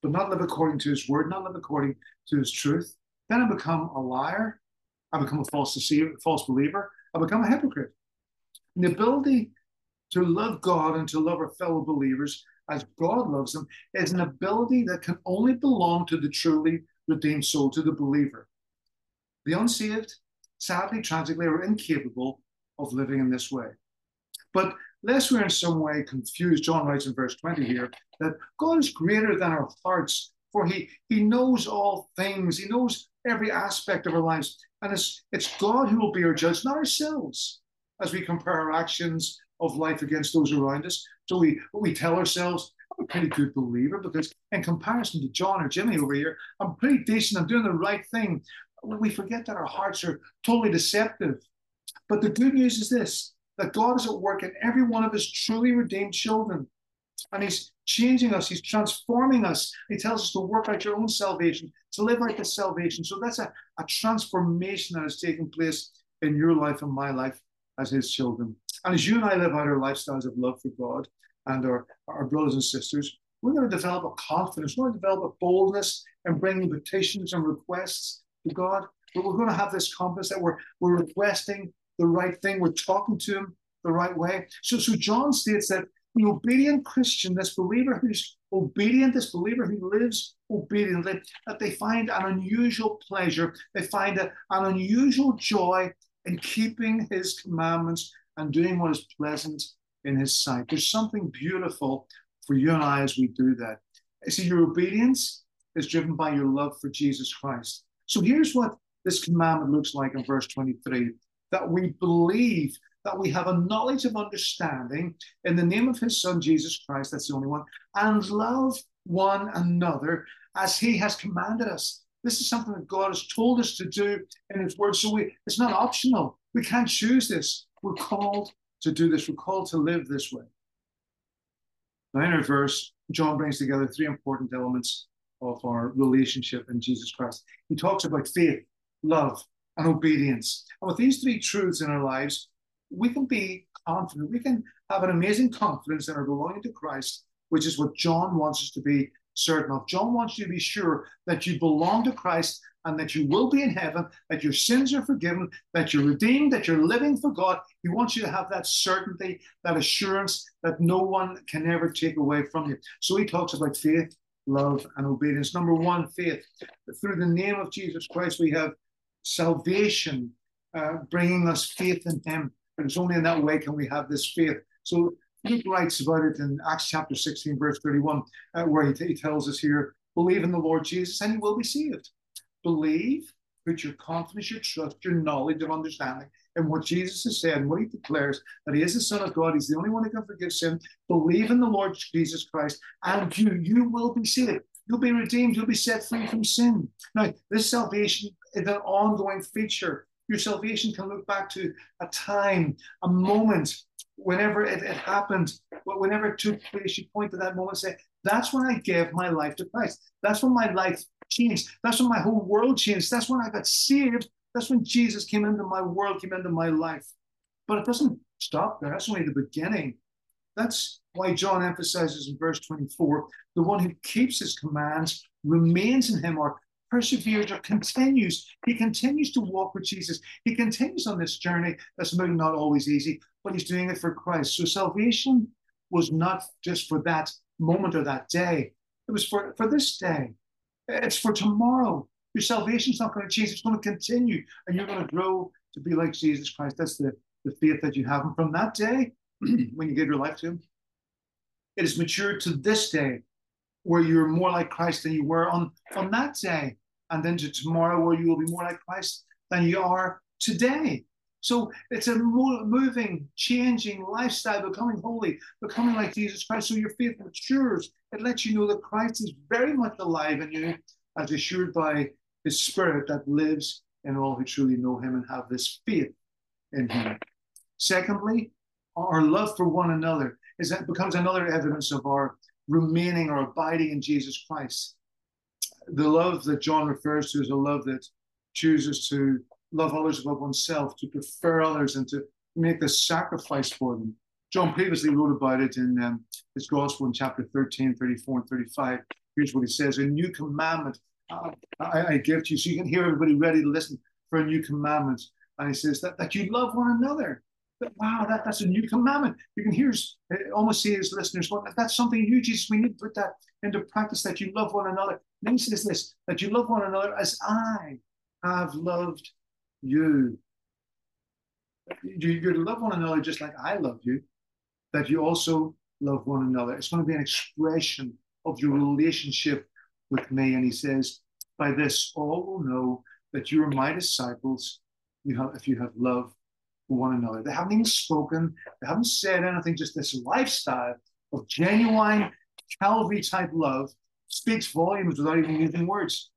but 0.02 0.12
not 0.12 0.30
live 0.30 0.42
according 0.42 0.80
to 0.80 0.90
his 0.90 1.10
word, 1.10 1.30
not 1.30 1.44
live 1.44 1.56
according 1.56 1.96
to 2.30 2.38
his 2.38 2.52
truth. 2.52 2.96
Then 3.30 3.42
I 3.42 3.48
become 3.48 3.90
a 3.96 4.00
liar. 4.00 4.62
I 5.12 5.20
become 5.20 5.40
a 5.40 5.46
false 5.46 5.74
deceiver, 5.74 6.14
false 6.24 6.46
believer. 6.46 6.92
I 7.14 7.20
become 7.20 7.44
a 7.44 7.50
hypocrite. 7.50 7.92
And 8.76 8.86
the 8.86 8.92
ability 8.92 9.52
to 10.12 10.24
love 10.24 10.62
God 10.62 10.96
and 10.96 11.08
to 11.10 11.20
love 11.20 11.40
our 11.40 11.50
fellow 11.52 11.82
believers 11.82 12.46
as 12.70 12.86
God 13.00 13.30
loves 13.30 13.54
them 13.54 13.68
is 13.94 14.14
an 14.14 14.22
ability 14.22 14.84
that 14.86 15.02
can 15.02 15.18
only 15.26 15.54
belong 15.54 16.06
to 16.08 16.18
the 16.18 16.30
truly 16.30 16.84
redeemed 17.08 17.46
soul, 17.46 17.70
to 17.72 17.82
the 17.82 17.92
believer. 17.92 18.48
The 19.46 19.60
unsaved 19.60 20.16
sadly, 20.66 21.02
tragically, 21.02 21.46
are 21.46 21.64
incapable 21.64 22.40
of 22.80 22.94
living 22.94 23.20
in 23.20 23.30
this 23.30 23.52
way. 23.52 23.68
But 24.54 24.76
lest 25.04 25.32
we're 25.32 25.44
in 25.44 25.50
some 25.50 25.80
way 25.80 26.04
confused, 26.04 26.64
John 26.64 26.86
writes 26.86 27.06
in 27.06 27.14
verse 27.14 27.36
20 27.36 27.66
here 27.66 27.92
that 28.20 28.34
God 28.60 28.80
is 28.80 28.92
greater 28.92 29.38
than 29.38 29.52
our 29.52 29.70
hearts, 29.84 30.32
for 30.52 30.66
he, 30.66 30.90
he 31.10 31.24
knows 31.24 31.68
all 31.68 32.10
things, 32.16 32.58
He 32.58 32.70
knows 32.70 33.10
every 33.28 33.52
aspect 33.52 34.08
of 34.08 34.14
our 34.14 34.22
lives. 34.22 34.58
And 34.82 34.94
it's, 34.94 35.24
it's 35.32 35.58
God 35.58 35.90
who 35.90 36.00
will 36.00 36.12
be 36.12 36.24
our 36.24 36.34
judge, 36.34 36.64
not 36.64 36.78
ourselves, 36.78 37.62
as 38.02 38.14
we 38.14 38.22
compare 38.22 38.54
our 38.54 38.72
actions 38.72 39.40
of 39.60 39.78
life 39.78 40.02
against 40.02 40.34
those 40.34 40.52
around 40.52 40.86
us. 40.86 41.06
So 41.26 41.38
we, 41.38 41.60
we 41.74 41.94
tell 41.94 42.16
ourselves, 42.16 42.74
I'm 42.98 43.06
a 43.06 43.08
pretty 43.08 43.30
good 43.30 43.54
believer 43.56 43.98
because, 43.98 44.32
in 44.52 44.62
comparison 44.62 45.22
to 45.22 45.30
John 45.30 45.64
or 45.64 45.68
Jimmy 45.68 45.98
over 45.98 46.14
here, 46.14 46.38
I'm 46.60 46.76
pretty 46.76 47.04
decent. 47.06 47.42
I'm 47.42 47.48
doing 47.48 47.64
the 47.64 47.72
right 47.72 48.06
thing 48.12 48.44
we 48.84 49.10
forget 49.10 49.46
that 49.46 49.56
our 49.56 49.66
hearts 49.66 50.04
are 50.04 50.20
totally 50.46 50.72
deceptive. 50.72 51.36
But 52.10 52.22
the 52.22 52.30
good 52.30 52.54
news 52.54 52.80
is 52.80 52.90
this 52.90 53.34
that 53.58 53.74
God 53.74 54.00
is 54.00 54.08
at 54.08 54.14
work 54.14 54.42
in 54.42 54.52
every 54.64 54.84
one 54.84 55.04
of 55.04 55.14
his 55.14 55.32
truly 55.32 55.74
redeemed 55.74 56.14
children. 56.14 56.68
And 57.32 57.44
he's 57.44 57.72
changing 57.86 58.34
us, 58.34 58.50
he's 58.50 58.62
transforming 58.62 59.46
us. 59.46 59.72
He 59.90 59.98
tells 59.98 60.22
us 60.22 60.32
to 60.34 60.40
work 60.40 60.70
out 60.70 60.84
your 60.84 60.98
own 60.98 61.08
salvation, 61.08 61.72
to 61.94 62.02
live 62.02 62.22
out 62.22 62.36
this 62.36 62.56
salvation. 62.56 63.04
So 63.04 63.20
that's 63.22 63.40
a, 63.40 63.52
a 63.80 63.84
transformation 63.88 65.00
that 65.00 65.06
is 65.06 65.20
taking 65.20 65.50
place 65.50 65.92
in 66.22 66.36
your 66.36 66.54
life 66.54 66.82
and 66.82 66.92
my 66.92 67.12
life 67.12 67.40
as 67.80 67.92
his 67.92 68.12
children. 68.12 68.56
And 68.86 68.94
as 68.94 69.08
you 69.08 69.16
and 69.16 69.26
I 69.26 69.36
live 69.36 69.54
out 69.54 69.68
our 69.68 69.80
lifestyles 69.80 70.26
of 70.26 70.38
love 70.38 70.60
for 70.62 70.70
God 70.70 71.08
and 71.46 71.66
our, 71.66 71.86
our 72.08 72.26
brothers 72.26 72.56
and 72.56 72.64
sisters, 72.64 73.18
we're 73.42 73.54
going 73.54 73.70
to 73.70 73.76
develop 73.76 74.04
a 74.06 74.16
confidence, 74.16 74.78
we're 74.78 74.90
going 74.90 75.00
to 75.00 75.00
develop 75.00 75.34
a 75.34 75.38
boldness 75.40 76.04
and 76.26 76.40
bring 76.40 76.70
petitions 76.70 77.34
and 77.34 77.46
requests 77.46 78.23
God, 78.52 78.86
but 79.16 79.24
we're 79.24 79.38
going 79.38 79.50
to 79.50 79.56
have 79.56 79.72
this 79.72 79.94
compass 79.94 80.30
that 80.30 80.42
we're 80.42 80.58
we're 80.80 80.98
requesting 80.98 81.72
the 82.00 82.08
right 82.08 82.42
thing, 82.42 82.60
we're 82.60 82.72
talking 82.72 83.18
to 83.20 83.38
Him 83.38 83.56
the 83.84 83.92
right 83.92 84.16
way. 84.18 84.48
So, 84.62 84.78
so 84.78 84.96
John 84.96 85.34
states 85.34 85.68
that 85.70 85.86
the 86.16 86.26
obedient 86.26 86.86
Christian, 86.86 87.34
this 87.34 87.56
believer 87.56 87.98
who's 87.98 88.38
obedient, 88.52 89.14
this 89.14 89.32
believer 89.32 89.66
who 89.66 89.92
lives 89.92 90.36
obediently, 90.52 91.22
that 91.48 91.60
they 91.60 91.72
find 91.72 92.10
an 92.10 92.26
unusual 92.26 93.00
pleasure, 93.08 93.56
they 93.74 93.84
find 93.84 94.18
a, 94.20 94.32
an 94.52 94.66
unusual 94.66 95.34
joy 95.34 95.92
in 96.26 96.38
keeping 96.40 97.08
his 97.12 97.40
commandments 97.42 98.12
and 98.38 98.52
doing 98.52 98.80
what 98.80 98.92
is 98.92 99.08
pleasant 99.18 99.62
in 100.06 100.16
his 100.16 100.44
sight. 100.44 100.66
There's 100.70 100.90
something 100.90 101.30
beautiful 101.30 102.08
for 102.46 102.56
you 102.56 102.72
and 102.72 102.84
I 102.84 103.02
as 103.02 103.18
we 103.18 103.28
do 103.28 103.56
that. 103.56 103.80
See, 104.30 104.44
your 104.44 104.64
obedience 104.64 105.44
is 105.76 105.88
driven 105.88 106.16
by 106.16 106.34
your 106.34 106.46
love 106.46 106.78
for 106.80 106.90
Jesus 106.90 107.34
Christ. 107.34 107.84
So 108.06 108.22
here's 108.22 108.54
what 108.54 108.76
this 109.06 109.24
commandment 109.24 109.72
looks 109.72 109.94
like 109.94 110.14
in 110.16 110.26
verse 110.26 110.48
23 110.48 111.12
that 111.52 111.70
we 111.70 111.90
believe 112.00 112.76
that 113.06 113.18
we 113.18 113.30
have 113.30 113.48
a 113.48 113.58
knowledge 113.58 114.06
of 114.06 114.16
understanding 114.16 115.14
in 115.44 115.56
the 115.56 115.64
name 115.64 115.88
of 115.88 116.00
his 116.00 116.22
son 116.22 116.42
Jesus 116.42 116.84
Christ, 116.88 117.12
that's 117.12 117.28
the 117.28 117.36
only 117.36 117.48
one, 117.48 117.64
and 117.96 118.28
love 118.30 118.78
one 119.06 119.50
another 119.54 120.26
as 120.56 120.80
he 120.80 120.98
has 120.98 121.16
commanded 121.16 121.68
us. 121.68 122.04
This 122.24 122.40
is 122.40 122.50
something 122.50 122.74
that 122.74 122.88
God 122.88 123.10
has 123.10 123.28
told 123.28 123.60
us 123.60 123.76
to 123.78 123.86
do 123.86 124.20
in 124.54 124.62
his 124.62 124.78
word. 124.78 124.96
So 124.96 125.14
we, 125.14 125.36
it's 125.46 125.60
not 125.60 125.74
optional. 125.74 126.40
We 126.54 126.64
can't 126.64 126.88
choose 126.88 127.28
this. 127.28 127.66
We're 127.82 127.94
called 127.96 128.52
to 128.82 128.92
do 128.92 129.10
this. 129.10 129.28
We're 129.28 129.36
called 129.36 129.70
to 129.72 129.78
live 129.78 130.08
this 130.08 130.32
way. 130.32 130.46
Now, 132.14 132.22
in 132.26 132.34
our 132.34 132.44
verse, 132.44 132.94
John 133.12 133.38
brings 133.38 133.58
together 133.58 133.88
three 133.88 134.06
important 134.06 134.52
elements 134.54 135.08
of 135.44 135.64
our 135.66 135.90
relationship 135.90 136.70
in 136.70 136.80
Jesus 136.80 137.12
Christ. 137.12 137.44
He 137.70 137.76
talks 137.76 138.04
about 138.04 138.28
faith, 138.28 138.64
love, 139.04 139.44
and 139.78 139.88
obedience. 139.88 140.66
And 140.82 140.88
with 140.88 140.98
these 140.98 141.22
three 141.22 141.40
truths 141.40 141.82
in 141.82 141.90
our 141.90 142.04
lives, 142.04 142.50
we 142.90 143.10
can 143.10 143.26
be 143.26 143.68
confident. 143.88 144.32
We 144.32 144.40
can 144.40 144.64
have 144.90 145.04
an 145.04 145.10
amazing 145.10 145.52
confidence 145.52 146.08
in 146.08 146.16
our 146.16 146.26
belonging 146.26 146.62
to 146.64 146.72
Christ, 146.72 147.26
which 147.50 147.66
is 147.66 147.80
what 147.80 147.96
John 147.96 148.38
wants 148.38 148.64
us 148.64 148.72
to 148.72 148.82
be 148.82 149.12
certain 149.34 149.72
of. 149.72 149.88
John 149.88 150.14
wants 150.14 150.38
you 150.38 150.46
to 150.46 150.52
be 150.52 150.60
sure 150.60 151.08
that 151.26 151.48
you 151.48 151.60
belong 151.60 152.04
to 152.04 152.12
Christ 152.12 152.62
and 152.86 153.00
that 153.00 153.16
you 153.16 153.28
will 153.28 153.50
be 153.50 153.64
in 153.64 153.70
heaven, 153.70 154.06
that 154.30 154.44
your 154.44 154.54
sins 154.54 154.94
are 154.94 155.06
forgiven, 155.06 155.50
that 155.74 155.94
you're 155.94 156.06
redeemed, 156.06 156.52
that 156.52 156.68
you're 156.68 156.86
living 156.86 157.18
for 157.18 157.32
God. 157.32 157.60
He 157.82 157.90
wants 157.90 158.16
you 158.16 158.24
to 158.24 158.32
have 158.32 158.50
that 158.52 158.68
certainty, 158.68 159.40
that 159.64 159.78
assurance 159.78 160.46
that 160.64 160.80
no 160.82 161.00
one 161.00 161.38
can 161.48 161.70
ever 161.70 161.90
take 161.90 162.18
away 162.18 162.44
from 162.52 162.70
you. 162.70 162.78
So 163.00 163.16
he 163.16 163.26
talks 163.26 163.54
about 163.54 163.78
faith, 163.78 164.14
love, 164.46 164.86
and 164.98 165.06
obedience. 165.06 165.54
Number 165.54 165.74
one, 165.74 166.08
faith. 166.10 166.44
Through 167.00 167.18
the 167.18 167.26
name 167.26 167.56
of 167.56 167.72
Jesus 167.72 168.08
Christ, 168.08 168.40
we 168.40 168.52
have 168.52 168.72
salvation, 169.24 170.32
uh, 170.74 170.98
bringing 171.10 171.48
us 171.48 171.72
faith 171.72 172.04
in 172.06 172.22
Him. 172.26 172.52
And 172.78 172.86
it's 172.86 172.98
only 172.98 173.16
in 173.16 173.24
that 173.24 173.42
way 173.42 173.60
can 173.60 173.76
we 173.76 173.88
have 173.88 174.10
this 174.10 174.32
faith. 174.34 174.58
So 174.84 175.14
Luke 175.44 175.64
writes 175.68 176.02
about 176.02 176.26
it 176.26 176.40
in 176.40 176.58
Acts 176.70 176.88
chapter 176.88 177.16
16, 177.16 177.58
verse 177.58 177.80
31, 177.84 178.24
uh, 178.56 178.64
where 178.64 178.86
he, 178.86 178.94
t- 178.94 179.08
he 179.08 179.16
tells 179.16 179.48
us 179.48 179.60
here, 179.60 179.96
believe 180.16 180.44
in 180.44 180.52
the 180.52 180.58
Lord 180.58 180.86
Jesus 180.86 181.22
and 181.22 181.34
you 181.34 181.40
will 181.40 181.58
be 181.58 181.64
saved. 181.64 182.10
Believe, 182.64 183.32
put 183.68 183.84
your 183.84 183.94
confidence, 183.94 184.50
your 184.50 184.62
trust, 184.62 184.98
your 185.04 185.16
knowledge 185.16 185.62
of 185.62 185.72
understanding 185.72 186.30
in 186.56 186.68
what 186.68 186.86
Jesus 186.86 187.24
has 187.24 187.42
said 187.42 187.58
and 187.58 187.70
what 187.70 187.80
he 187.80 187.86
declares 187.86 188.42
that 188.66 188.76
he 188.76 188.82
is 188.82 188.94
the 188.94 189.02
Son 189.02 189.22
of 189.22 189.34
God. 189.34 189.54
He's 189.54 189.68
the 189.68 189.78
only 189.78 189.90
one 189.90 190.04
who 190.04 190.10
can 190.10 190.26
forgive 190.26 190.54
sin. 190.54 190.80
Believe 191.08 191.52
in 191.52 191.60
the 191.60 191.68
Lord 191.68 191.96
Jesus 191.96 192.46
Christ 192.46 192.80
and 193.04 193.36
you, 193.38 193.60
you 193.62 193.90
will 193.90 194.14
be 194.14 194.26
saved. 194.26 194.64
You'll 194.88 195.00
be 195.00 195.12
redeemed. 195.12 195.56
You'll 195.56 195.66
be 195.66 195.76
set 195.76 196.04
free 196.04 196.28
from 196.28 196.44
sin. 196.44 196.90
Now, 197.16 197.34
this 197.50 197.70
salvation 197.70 198.32
is 198.54 198.68
an 198.68 198.76
ongoing 198.78 199.42
feature. 199.42 200.08
Your 200.28 200.40
salvation 200.40 200.94
can 200.94 201.10
look 201.10 201.26
back 201.26 201.50
to 201.52 201.74
a 202.02 202.08
time, 202.08 202.76
a 203.02 203.08
moment, 203.08 203.76
whenever 204.16 204.64
it, 204.64 204.84
it 204.84 204.98
happened, 204.98 205.54
but 205.86 206.00
whenever 206.00 206.28
it 206.28 206.40
took 206.40 206.62
place. 206.64 206.98
You 206.98 207.06
point 207.14 207.32
to 207.32 207.38
that 207.38 207.56
moment 207.56 207.84
and 207.84 207.94
say, 207.94 207.98
That's 208.24 208.54
when 208.54 208.66
I 208.66 208.80
gave 208.80 209.14
my 209.14 209.30
life 209.30 209.56
to 209.58 209.66
Christ. 209.66 210.12
That's 210.22 210.44
when 210.44 210.54
my 210.54 210.72
life 210.72 211.04
changed. 211.30 211.70
That's 211.84 212.00
when 212.00 212.10
my 212.10 212.20
whole 212.20 212.42
world 212.42 212.78
changed. 212.78 213.12
That's 213.12 213.30
when 213.30 213.42
I 213.42 213.50
got 213.50 213.68
saved. 213.68 214.30
That's 214.54 214.70
when 214.70 214.84
Jesus 214.84 215.26
came 215.26 215.46
into 215.46 215.64
my 215.64 215.82
world, 215.82 216.22
came 216.22 216.34
into 216.34 216.50
my 216.50 216.70
life. 216.70 217.06
But 217.68 217.80
it 217.80 217.86
doesn't 217.86 218.20
stop 218.40 218.80
there. 218.82 218.92
That's 218.92 219.10
only 219.10 219.24
the 219.24 219.32
beginning. 219.32 219.96
That's 220.56 221.02
why 221.14 221.34
John 221.34 221.64
emphasizes 221.64 222.28
in 222.28 222.38
verse 222.38 222.60
24 222.60 223.28
the 223.56 223.64
one 223.64 223.80
who 223.80 223.94
keeps 224.04 224.40
his 224.40 224.56
commands 224.56 225.28
remains 225.44 226.14
in 226.14 226.24
him 226.24 226.38
or 226.38 226.60
perseveres 226.92 227.52
or 227.52 227.58
continues. 227.60 228.48
He 228.66 228.76
continues 228.76 229.32
to 229.32 229.42
walk 229.42 229.74
with 229.74 229.84
Jesus. 229.84 230.20
He 230.46 230.56
continues 230.56 231.08
on 231.08 231.18
this 231.18 231.38
journey 231.40 231.76
that's 231.98 232.16
maybe 232.16 232.34
not 232.34 232.54
always 232.54 232.88
easy, 232.88 233.20
but 233.44 233.54
he's 233.54 233.64
doing 233.64 233.90
it 233.90 233.98
for 233.98 234.14
Christ. 234.14 234.56
So 234.56 234.66
salvation 234.66 235.48
was 235.90 236.12
not 236.12 236.44
just 236.64 236.88
for 236.88 237.02
that 237.04 237.32
moment 237.60 237.96
or 237.96 238.04
that 238.04 238.30
day, 238.30 238.74
it 239.08 239.12
was 239.12 239.28
for, 239.28 239.54
for 239.58 239.68
this 239.68 239.98
day. 239.98 240.34
It's 240.88 241.18
for 241.18 241.34
tomorrow. 241.34 242.08
Your 242.34 242.42
salvation's 242.42 243.00
not 243.00 243.14
going 243.14 243.28
to 243.28 243.34
change, 243.34 243.52
it's 243.52 243.62
going 243.62 243.80
to 243.80 243.90
continue, 243.90 244.44
and 244.68 244.76
you're 244.76 244.88
going 244.88 245.06
to 245.06 245.16
grow 245.16 245.52
to 245.74 245.80
be 245.80 245.94
like 245.94 246.14
Jesus 246.14 246.50
Christ. 246.50 246.78
That's 246.78 246.98
the, 246.98 247.14
the 247.46 247.52
faith 247.62 247.82
that 247.82 247.96
you 247.96 248.06
have. 248.06 248.26
And 248.26 248.36
from 248.36 248.52
that 248.54 248.74
day, 248.74 249.12
when 249.40 249.90
you 249.90 249.96
gave 249.96 250.08
your 250.08 250.18
life 250.18 250.38
to 250.38 250.48
Him, 250.48 250.62
it 251.76 251.82
has 251.82 251.98
matured 251.98 252.42
to 252.42 252.52
this 252.52 252.90
day 252.90 253.22
where 253.84 254.02
you're 254.02 254.28
more 254.28 254.52
like 254.52 254.70
Christ 254.70 255.04
than 255.04 255.14
you 255.14 255.26
were 255.26 255.50
on, 255.50 255.72
on 255.96 256.10
that 256.12 256.36
day, 256.42 256.78
and 257.10 257.24
then 257.24 257.38
to 257.38 257.52
tomorrow 257.52 258.04
where 258.04 258.20
you 258.20 258.28
will 258.28 258.38
be 258.38 258.52
more 258.52 258.64
like 258.64 258.80
Christ 258.80 259.26
than 259.50 259.68
you 259.68 259.80
are 259.80 260.22
today. 260.40 261.06
So 261.42 261.72
it's 261.92 262.08
a 262.08 262.16
moving, 262.16 263.28
changing 263.36 264.06
lifestyle, 264.06 264.70
becoming 264.70 265.02
holy, 265.02 265.40
becoming 265.62 265.96
like 265.96 266.14
Jesus 266.14 266.46
Christ. 266.46 266.70
So 266.70 266.76
your 266.76 266.92
faith 266.92 267.20
matures. 267.20 267.92
It 268.14 268.22
lets 268.22 268.46
you 268.46 268.58
know 268.58 268.66
that 268.68 268.82
Christ 268.82 269.22
is 269.22 269.34
very 269.50 269.74
much 269.74 269.96
alive 270.00 270.40
in 270.40 270.54
you, 270.54 270.76
as 271.20 271.32
assured 271.32 271.74
by 271.74 272.12
His 272.44 272.62
Spirit 272.62 273.08
that 273.08 273.28
lives 273.28 273.84
in 274.04 274.18
all 274.18 274.36
who 274.36 274.44
truly 274.44 274.78
know 274.78 275.00
Him 275.00 275.16
and 275.16 275.26
have 275.30 275.50
this 275.50 275.82
faith 275.86 276.12
in 276.72 276.90
Him. 276.90 277.18
Secondly, 277.78 278.52
our 278.96 279.22
love 279.22 279.56
for 279.58 279.68
one 279.68 279.92
another 279.92 280.38
is 280.60 280.70
that 280.70 280.88
becomes 280.88 281.16
another 281.16 281.48
evidence 281.48 281.92
of 281.92 282.06
our 282.06 282.36
remaining 282.68 283.30
or 283.30 283.44
abiding 283.44 283.92
in 283.92 284.02
Jesus 284.02 284.46
Christ. 284.50 284.96
The 285.88 286.08
love 286.08 286.44
that 286.46 286.62
John 286.62 286.88
refers 286.88 287.32
to 287.32 287.42
is 287.42 287.50
a 287.50 287.56
love 287.56 287.84
that 287.86 288.06
chooses 288.54 289.08
to 289.10 289.40
love 289.72 289.94
others 289.94 290.20
above 290.20 290.40
oneself, 290.40 290.96
to 290.98 291.08
prefer 291.08 291.62
others, 291.62 291.96
and 291.96 292.08
to 292.10 292.24
make 292.56 292.80
the 292.80 292.88
sacrifice 292.88 293.72
for 293.72 293.96
them. 293.96 294.16
John 294.52 294.74
previously 294.74 295.10
wrote 295.10 295.36
about 295.36 295.62
it 295.62 295.78
in 295.78 296.02
um, 296.02 296.24
his 296.54 296.68
gospel 296.68 297.08
in 297.08 297.14
chapter 297.14 297.50
13, 297.52 297.96
34, 297.96 298.40
and 298.40 298.50
35. 298.50 299.00
Here's 299.36 299.56
what 299.56 299.62
he 299.62 299.68
says 299.68 299.98
A 299.98 300.04
new 300.04 300.30
commandment 300.30 301.00
I, 301.32 302.14
I, 302.14 302.18
give 302.18 302.44
to 302.44 302.52
you. 302.52 302.58
So 302.58 302.70
you 302.70 302.78
can 302.78 302.88
hear 302.88 303.04
everybody 303.04 303.36
ready 303.36 303.62
to 303.62 303.68
listen 303.68 303.98
for 304.30 304.40
a 304.40 304.46
new 304.46 304.62
commandment. 304.62 305.22
And 305.58 305.70
he 305.70 305.74
says 305.74 306.02
that, 306.02 306.18
that 306.18 306.36
you 306.36 306.52
love 306.52 306.76
one 306.76 306.92
another 306.92 307.44
wow, 307.98 308.26
that, 308.30 308.44
that's 308.46 308.62
a 308.62 308.68
new 308.68 308.88
commandment. 308.88 309.38
You 309.56 309.64
can 309.64 309.72
hear, 309.72 309.94
uh, 310.34 310.56
almost 310.56 310.82
see 310.82 310.96
his 310.96 311.14
listeners, 311.14 311.50
well, 311.50 311.66
that's 311.76 311.96
something 311.96 312.22
new, 312.22 312.42
Jesus. 312.42 312.70
We 312.70 312.78
need 312.78 312.98
to 312.98 313.06
put 313.06 313.16
that 313.16 313.34
into 313.64 313.82
practice 313.82 314.24
that 314.24 314.42
you 314.42 314.52
love 314.56 314.74
one 314.74 314.88
another. 314.88 315.22
then 315.42 315.54
he 315.54 315.58
says 315.58 315.84
this, 315.84 316.16
that 316.28 316.42
you 316.42 316.50
love 316.50 316.70
one 316.70 316.84
another 316.84 317.16
as 317.18 317.38
I 317.42 318.00
have 318.44 318.74
loved 318.76 319.30
you. 319.82 320.38
You, 322.04 322.30
you're 322.30 322.54
to 322.54 322.64
love 322.64 322.82
one 322.82 322.94
another 322.94 323.22
just 323.22 323.42
like 323.42 323.54
I 323.62 323.76
love 323.76 324.00
you, 324.04 324.22
that 324.94 325.10
you 325.10 325.22
also 325.22 325.76
love 326.02 326.26
one 326.26 326.44
another. 326.44 326.76
It's 326.76 326.90
going 326.90 327.04
to 327.04 327.08
be 327.08 327.16
an 327.16 327.22
expression 327.22 328.14
of 328.46 328.60
your 328.60 328.72
relationship 328.72 329.68
with 330.14 330.32
me. 330.32 330.54
And 330.54 330.64
he 330.64 330.72
says, 330.72 331.20
by 331.58 331.72
this 331.72 332.14
all 332.16 332.46
will 332.46 332.64
know 332.64 333.04
that 333.34 333.52
you 333.52 333.64
are 333.64 333.70
my 333.72 333.92
disciples 333.92 334.80
you 335.26 335.38
have, 335.38 335.52
if 335.56 335.68
you 335.68 335.80
have 335.80 335.92
love 335.96 336.34
for 336.88 336.98
one 336.98 337.16
another. 337.16 337.42
They 337.44 337.52
haven't 337.52 337.74
even 337.74 337.86
spoken, 337.86 338.54
they 338.82 338.88
haven't 338.88 339.06
said 339.06 339.44
anything, 339.44 339.76
just 339.76 339.96
this 339.96 340.16
lifestyle 340.24 340.96
of 341.34 341.48
genuine 341.48 342.32
Calvary 342.82 343.22
type 343.22 343.50
love 343.54 343.92
speaks 344.28 344.68
volumes 344.68 345.18
without 345.18 345.38
even 345.38 345.60
using 345.60 345.88
words. 345.88 346.32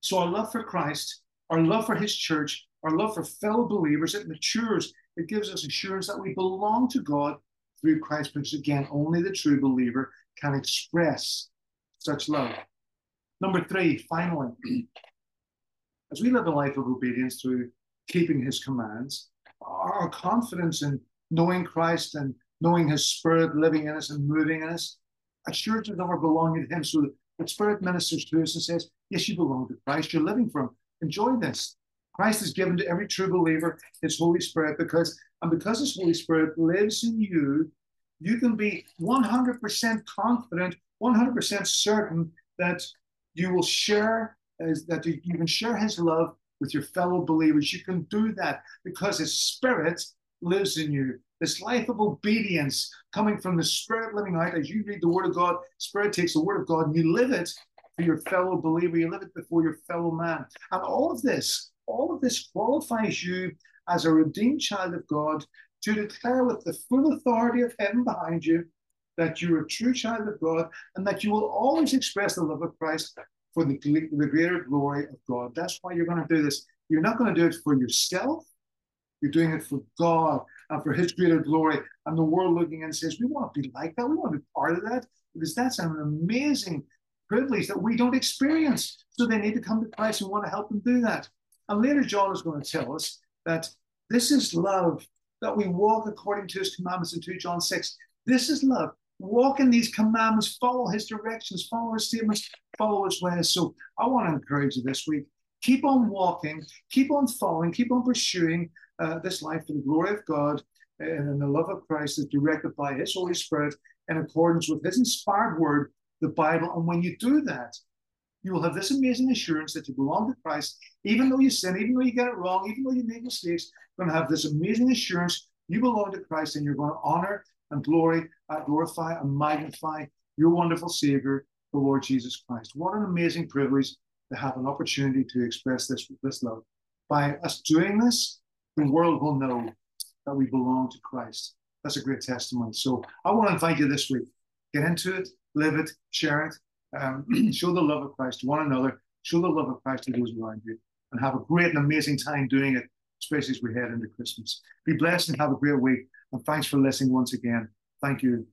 So, 0.00 0.18
our 0.18 0.28
love 0.28 0.52
for 0.52 0.62
Christ, 0.62 1.22
our 1.50 1.60
love 1.60 1.86
for 1.86 1.94
His 1.94 2.16
church, 2.16 2.66
our 2.82 2.96
love 2.96 3.14
for 3.14 3.24
fellow 3.24 3.66
believers, 3.66 4.14
it 4.14 4.28
matures. 4.28 4.92
It 5.16 5.28
gives 5.28 5.50
us 5.50 5.66
assurance 5.66 6.06
that 6.06 6.20
we 6.20 6.34
belong 6.34 6.88
to 6.90 7.00
God 7.00 7.36
through 7.80 8.00
Christ, 8.00 8.32
because 8.34 8.54
again, 8.54 8.86
only 8.90 9.22
the 9.22 9.32
true 9.32 9.60
believer 9.60 10.10
can 10.40 10.54
express 10.54 11.48
such 11.98 12.28
love. 12.28 12.54
Number 13.40 13.64
three, 13.64 13.98
finally, 14.08 14.50
as 16.12 16.20
we 16.20 16.30
live 16.30 16.46
a 16.46 16.50
life 16.50 16.76
of 16.76 16.86
obedience 16.86 17.40
through 17.40 17.70
keeping 18.08 18.42
his 18.42 18.62
commands, 18.64 19.28
our 19.60 20.08
confidence 20.10 20.82
in 20.82 21.00
knowing 21.30 21.64
Christ 21.64 22.14
and 22.14 22.34
knowing 22.60 22.88
his 22.88 23.06
spirit 23.06 23.56
living 23.56 23.86
in 23.86 23.94
us 23.94 24.10
and 24.10 24.26
moving 24.26 24.62
in 24.62 24.68
us 24.68 24.98
assures 25.46 25.88
us 25.88 25.98
of 25.98 26.08
our 26.08 26.18
belonging 26.18 26.66
to 26.66 26.74
him. 26.74 26.84
So 26.84 27.06
the 27.38 27.48
spirit 27.48 27.82
ministers 27.82 28.24
to 28.26 28.42
us 28.42 28.54
and 28.54 28.62
says, 28.62 28.90
Yes, 29.10 29.28
you 29.28 29.36
belong 29.36 29.68
to 29.68 29.76
Christ, 29.86 30.12
you're 30.12 30.22
living 30.22 30.50
for 30.50 30.62
him. 30.62 30.70
Enjoy 31.02 31.36
this. 31.36 31.76
Christ 32.14 32.42
is 32.42 32.52
given 32.52 32.76
to 32.76 32.88
every 32.88 33.06
true 33.06 33.30
believer 33.30 33.78
his 34.02 34.18
Holy 34.18 34.40
Spirit 34.40 34.76
because, 34.76 35.16
and 35.42 35.50
because 35.50 35.78
his 35.78 35.96
Holy 35.96 36.14
Spirit 36.14 36.58
lives 36.58 37.04
in 37.04 37.20
you, 37.20 37.70
you 38.20 38.38
can 38.38 38.56
be 38.56 38.84
100% 39.00 40.04
confident, 40.06 40.76
100% 41.02 41.66
certain 41.66 42.32
that 42.58 42.82
you 43.34 43.52
will 43.52 43.62
share, 43.62 44.36
as, 44.60 44.84
that 44.86 45.06
you 45.06 45.20
can 45.20 45.46
share 45.46 45.76
his 45.76 45.98
love 45.98 46.34
with 46.60 46.74
your 46.74 46.82
fellow 46.82 47.24
believers. 47.24 47.72
You 47.72 47.84
can 47.84 48.02
do 48.10 48.32
that 48.34 48.62
because 48.84 49.18
his 49.18 49.36
spirit 49.36 50.02
lives 50.42 50.76
in 50.76 50.92
you. 50.92 51.18
This 51.40 51.60
life 51.60 51.88
of 51.88 52.00
obedience 52.00 52.92
coming 53.12 53.38
from 53.38 53.56
the 53.56 53.62
spirit 53.62 54.14
living 54.14 54.34
out 54.34 54.56
as 54.56 54.68
you 54.68 54.82
read 54.84 55.00
the 55.00 55.08
word 55.08 55.26
of 55.26 55.34
God, 55.34 55.56
spirit 55.78 56.12
takes 56.12 56.34
the 56.34 56.42
word 56.42 56.60
of 56.60 56.66
God 56.66 56.86
and 56.86 56.96
you 56.96 57.12
live 57.12 57.30
it 57.30 57.50
for 57.94 58.02
your 58.02 58.18
fellow 58.22 58.56
believer, 58.56 58.96
you 58.96 59.10
live 59.10 59.22
it 59.22 59.34
before 59.34 59.62
your 59.62 59.78
fellow 59.86 60.10
man. 60.10 60.44
And 60.72 60.82
all 60.82 61.12
of 61.12 61.22
this, 61.22 61.70
all 61.86 62.12
of 62.12 62.20
this 62.20 62.48
qualifies 62.52 63.22
you 63.22 63.52
as 63.88 64.04
a 64.04 64.12
redeemed 64.12 64.60
child 64.60 64.94
of 64.94 65.06
God 65.06 65.44
to 65.82 65.94
declare 65.94 66.44
with 66.44 66.64
the 66.64 66.72
full 66.88 67.12
authority 67.12 67.62
of 67.62 67.74
heaven 67.78 68.04
behind 68.04 68.44
you 68.44 68.64
that 69.16 69.42
you're 69.42 69.62
a 69.62 69.68
true 69.68 69.92
child 69.92 70.28
of 70.28 70.40
God 70.40 70.68
and 70.96 71.06
that 71.06 71.24
you 71.24 71.30
will 71.32 71.44
always 71.44 71.92
express 71.94 72.36
the 72.36 72.42
love 72.42 72.62
of 72.62 72.78
Christ 72.78 73.18
for 73.52 73.64
the, 73.64 73.78
the 73.82 74.26
greater 74.26 74.60
glory 74.60 75.04
of 75.04 75.16
God. 75.28 75.54
That's 75.54 75.78
why 75.82 75.92
you're 75.92 76.06
going 76.06 76.26
to 76.26 76.34
do 76.34 76.42
this. 76.42 76.64
You're 76.88 77.02
not 77.02 77.18
going 77.18 77.34
to 77.34 77.40
do 77.40 77.46
it 77.46 77.56
for 77.62 77.74
yourself. 77.74 78.44
You're 79.20 79.32
doing 79.32 79.52
it 79.52 79.64
for 79.64 79.82
God 79.98 80.42
and 80.70 80.82
for 80.82 80.92
His 80.92 81.12
greater 81.12 81.40
glory. 81.40 81.80
And 82.06 82.16
the 82.16 82.22
world 82.22 82.54
looking 82.54 82.84
and 82.84 82.94
says, 82.94 83.18
we 83.20 83.26
want 83.26 83.52
to 83.54 83.60
be 83.60 83.72
like 83.74 83.96
that. 83.96 84.08
We 84.08 84.14
want 84.14 84.32
to 84.32 84.38
be 84.38 84.44
part 84.54 84.78
of 84.78 84.84
that 84.84 85.06
because 85.34 85.54
that's 85.54 85.80
an 85.80 85.96
amazing 86.00 86.84
privilege 87.28 87.66
that 87.68 87.82
we 87.82 87.96
don't 87.96 88.14
experience. 88.14 89.04
So 89.10 89.26
they 89.26 89.38
need 89.38 89.54
to 89.54 89.60
come 89.60 89.82
to 89.82 89.88
Christ 89.88 90.20
and 90.20 90.30
want 90.30 90.44
to 90.44 90.50
help 90.50 90.68
them 90.68 90.80
do 90.84 91.00
that. 91.02 91.28
And 91.68 91.82
later, 91.82 92.02
John 92.02 92.32
is 92.32 92.42
going 92.42 92.62
to 92.62 92.70
tell 92.70 92.94
us 92.94 93.18
that 93.44 93.68
this 94.08 94.30
is 94.30 94.54
love, 94.54 95.06
that 95.40 95.56
we 95.56 95.68
walk 95.68 96.06
according 96.06 96.48
to 96.48 96.60
his 96.60 96.76
commandments 96.76 97.14
in 97.14 97.20
2 97.20 97.38
John 97.38 97.60
6. 97.60 97.96
This 98.26 98.48
is 98.48 98.62
love. 98.62 98.90
Walk 99.18 99.58
in 99.58 99.70
these 99.70 99.92
commandments, 99.94 100.56
follow 100.60 100.88
his 100.88 101.06
directions, 101.06 101.66
follow 101.68 101.94
his 101.94 102.08
statements, 102.08 102.48
follow 102.76 103.04
his 103.04 103.20
ways. 103.20 103.50
So 103.50 103.74
I 103.98 104.06
want 104.06 104.28
to 104.28 104.34
encourage 104.34 104.76
you 104.76 104.82
this 104.82 105.06
week. 105.08 105.24
Keep 105.62 105.84
on 105.84 106.08
walking, 106.08 106.62
keep 106.90 107.10
on 107.10 107.26
following, 107.26 107.72
keep 107.72 107.90
on 107.90 108.04
pursuing 108.04 108.70
uh, 109.00 109.18
this 109.18 109.42
life 109.42 109.66
for 109.66 109.72
the 109.72 109.82
glory 109.84 110.10
of 110.10 110.24
God 110.24 110.62
and 111.00 111.30
in 111.30 111.38
the 111.38 111.46
love 111.46 111.68
of 111.68 111.86
Christ 111.86 112.16
that's 112.16 112.28
directed 112.28 112.76
by 112.76 112.94
his 112.94 113.14
Holy 113.14 113.34
Spirit 113.34 113.74
in 114.08 114.18
accordance 114.18 114.68
with 114.68 114.84
his 114.84 114.98
inspired 114.98 115.58
word, 115.58 115.92
the 116.20 116.28
Bible. 116.28 116.72
And 116.74 116.86
when 116.86 117.02
you 117.02 117.16
do 117.18 117.42
that, 117.42 117.76
you 118.42 118.52
will 118.52 118.62
have 118.62 118.74
this 118.74 118.90
amazing 118.90 119.30
assurance 119.30 119.72
that 119.74 119.88
you 119.88 119.94
belong 119.94 120.28
to 120.28 120.40
Christ, 120.42 120.78
even 121.04 121.28
though 121.28 121.38
you 121.40 121.50
sin, 121.50 121.76
even 121.76 121.94
though 121.94 122.00
you 122.02 122.12
get 122.12 122.28
it 122.28 122.36
wrong, 122.36 122.70
even 122.70 122.84
though 122.84 122.92
you 122.92 123.04
make 123.04 123.22
mistakes, 123.22 123.70
you're 123.96 124.06
going 124.06 124.14
to 124.14 124.20
have 124.20 124.30
this 124.30 124.44
amazing 124.44 124.90
assurance 124.90 125.48
you 125.68 125.80
belong 125.80 126.12
to 126.12 126.20
Christ 126.20 126.56
and 126.56 126.64
you're 126.64 126.74
going 126.74 126.92
to 126.92 126.98
honor 127.04 127.44
and 127.70 127.84
glory, 127.84 128.28
uh, 128.48 128.60
glorify 128.60 129.18
and 129.20 129.36
magnify 129.36 130.06
your 130.36 130.50
wonderful 130.50 130.88
Savior, 130.88 131.44
the 131.72 131.78
Lord 131.78 132.02
Jesus 132.02 132.42
Christ. 132.48 132.72
What 132.74 132.94
an 132.94 133.04
amazing 133.04 133.48
privilege 133.48 133.94
to 134.32 134.38
have 134.38 134.56
an 134.56 134.66
opportunity 134.66 135.24
to 135.24 135.44
express 135.44 135.86
this, 135.86 136.10
this 136.22 136.42
love. 136.42 136.62
By 137.08 137.36
us 137.44 137.60
doing 137.60 137.98
this, 137.98 138.40
the 138.76 138.90
world 138.90 139.22
will 139.22 139.34
know 139.34 139.68
that 140.26 140.34
we 140.34 140.46
belong 140.46 140.90
to 140.90 140.98
Christ. 141.02 141.54
That's 141.82 141.96
a 141.96 142.02
great 142.02 142.20
testimony. 142.20 142.72
So 142.72 143.02
I 143.24 143.32
want 143.32 143.48
to 143.48 143.54
invite 143.54 143.78
you 143.78 143.88
this 143.88 144.10
week. 144.10 144.28
Get 144.74 144.84
into 144.84 145.14
it, 145.16 145.28
live 145.54 145.74
it, 145.74 145.90
share 146.10 146.46
it, 146.46 146.54
um, 146.98 147.52
show 147.52 147.72
the 147.72 147.80
love 147.80 148.02
of 148.02 148.16
Christ 148.16 148.40
to 148.40 148.46
one 148.46 148.66
another, 148.66 149.00
show 149.22 149.40
the 149.40 149.48
love 149.48 149.68
of 149.68 149.82
Christ 149.82 150.04
to 150.04 150.12
those 150.12 150.32
around 150.40 150.62
you, 150.64 150.78
and 151.12 151.20
have 151.20 151.34
a 151.34 151.40
great 151.40 151.68
and 151.68 151.78
amazing 151.78 152.18
time 152.18 152.48
doing 152.48 152.76
it, 152.76 152.84
especially 153.22 153.52
as 153.52 153.62
we 153.62 153.74
head 153.74 153.90
into 153.90 154.08
Christmas. 154.16 154.60
Be 154.84 154.94
blessed 154.94 155.30
and 155.30 155.40
have 155.40 155.52
a 155.52 155.56
great 155.56 155.80
week. 155.80 156.06
And 156.32 156.44
thanks 156.44 156.66
for 156.66 156.78
listening 156.78 157.12
once 157.12 157.32
again. 157.32 157.68
Thank 158.02 158.22
you. 158.22 158.46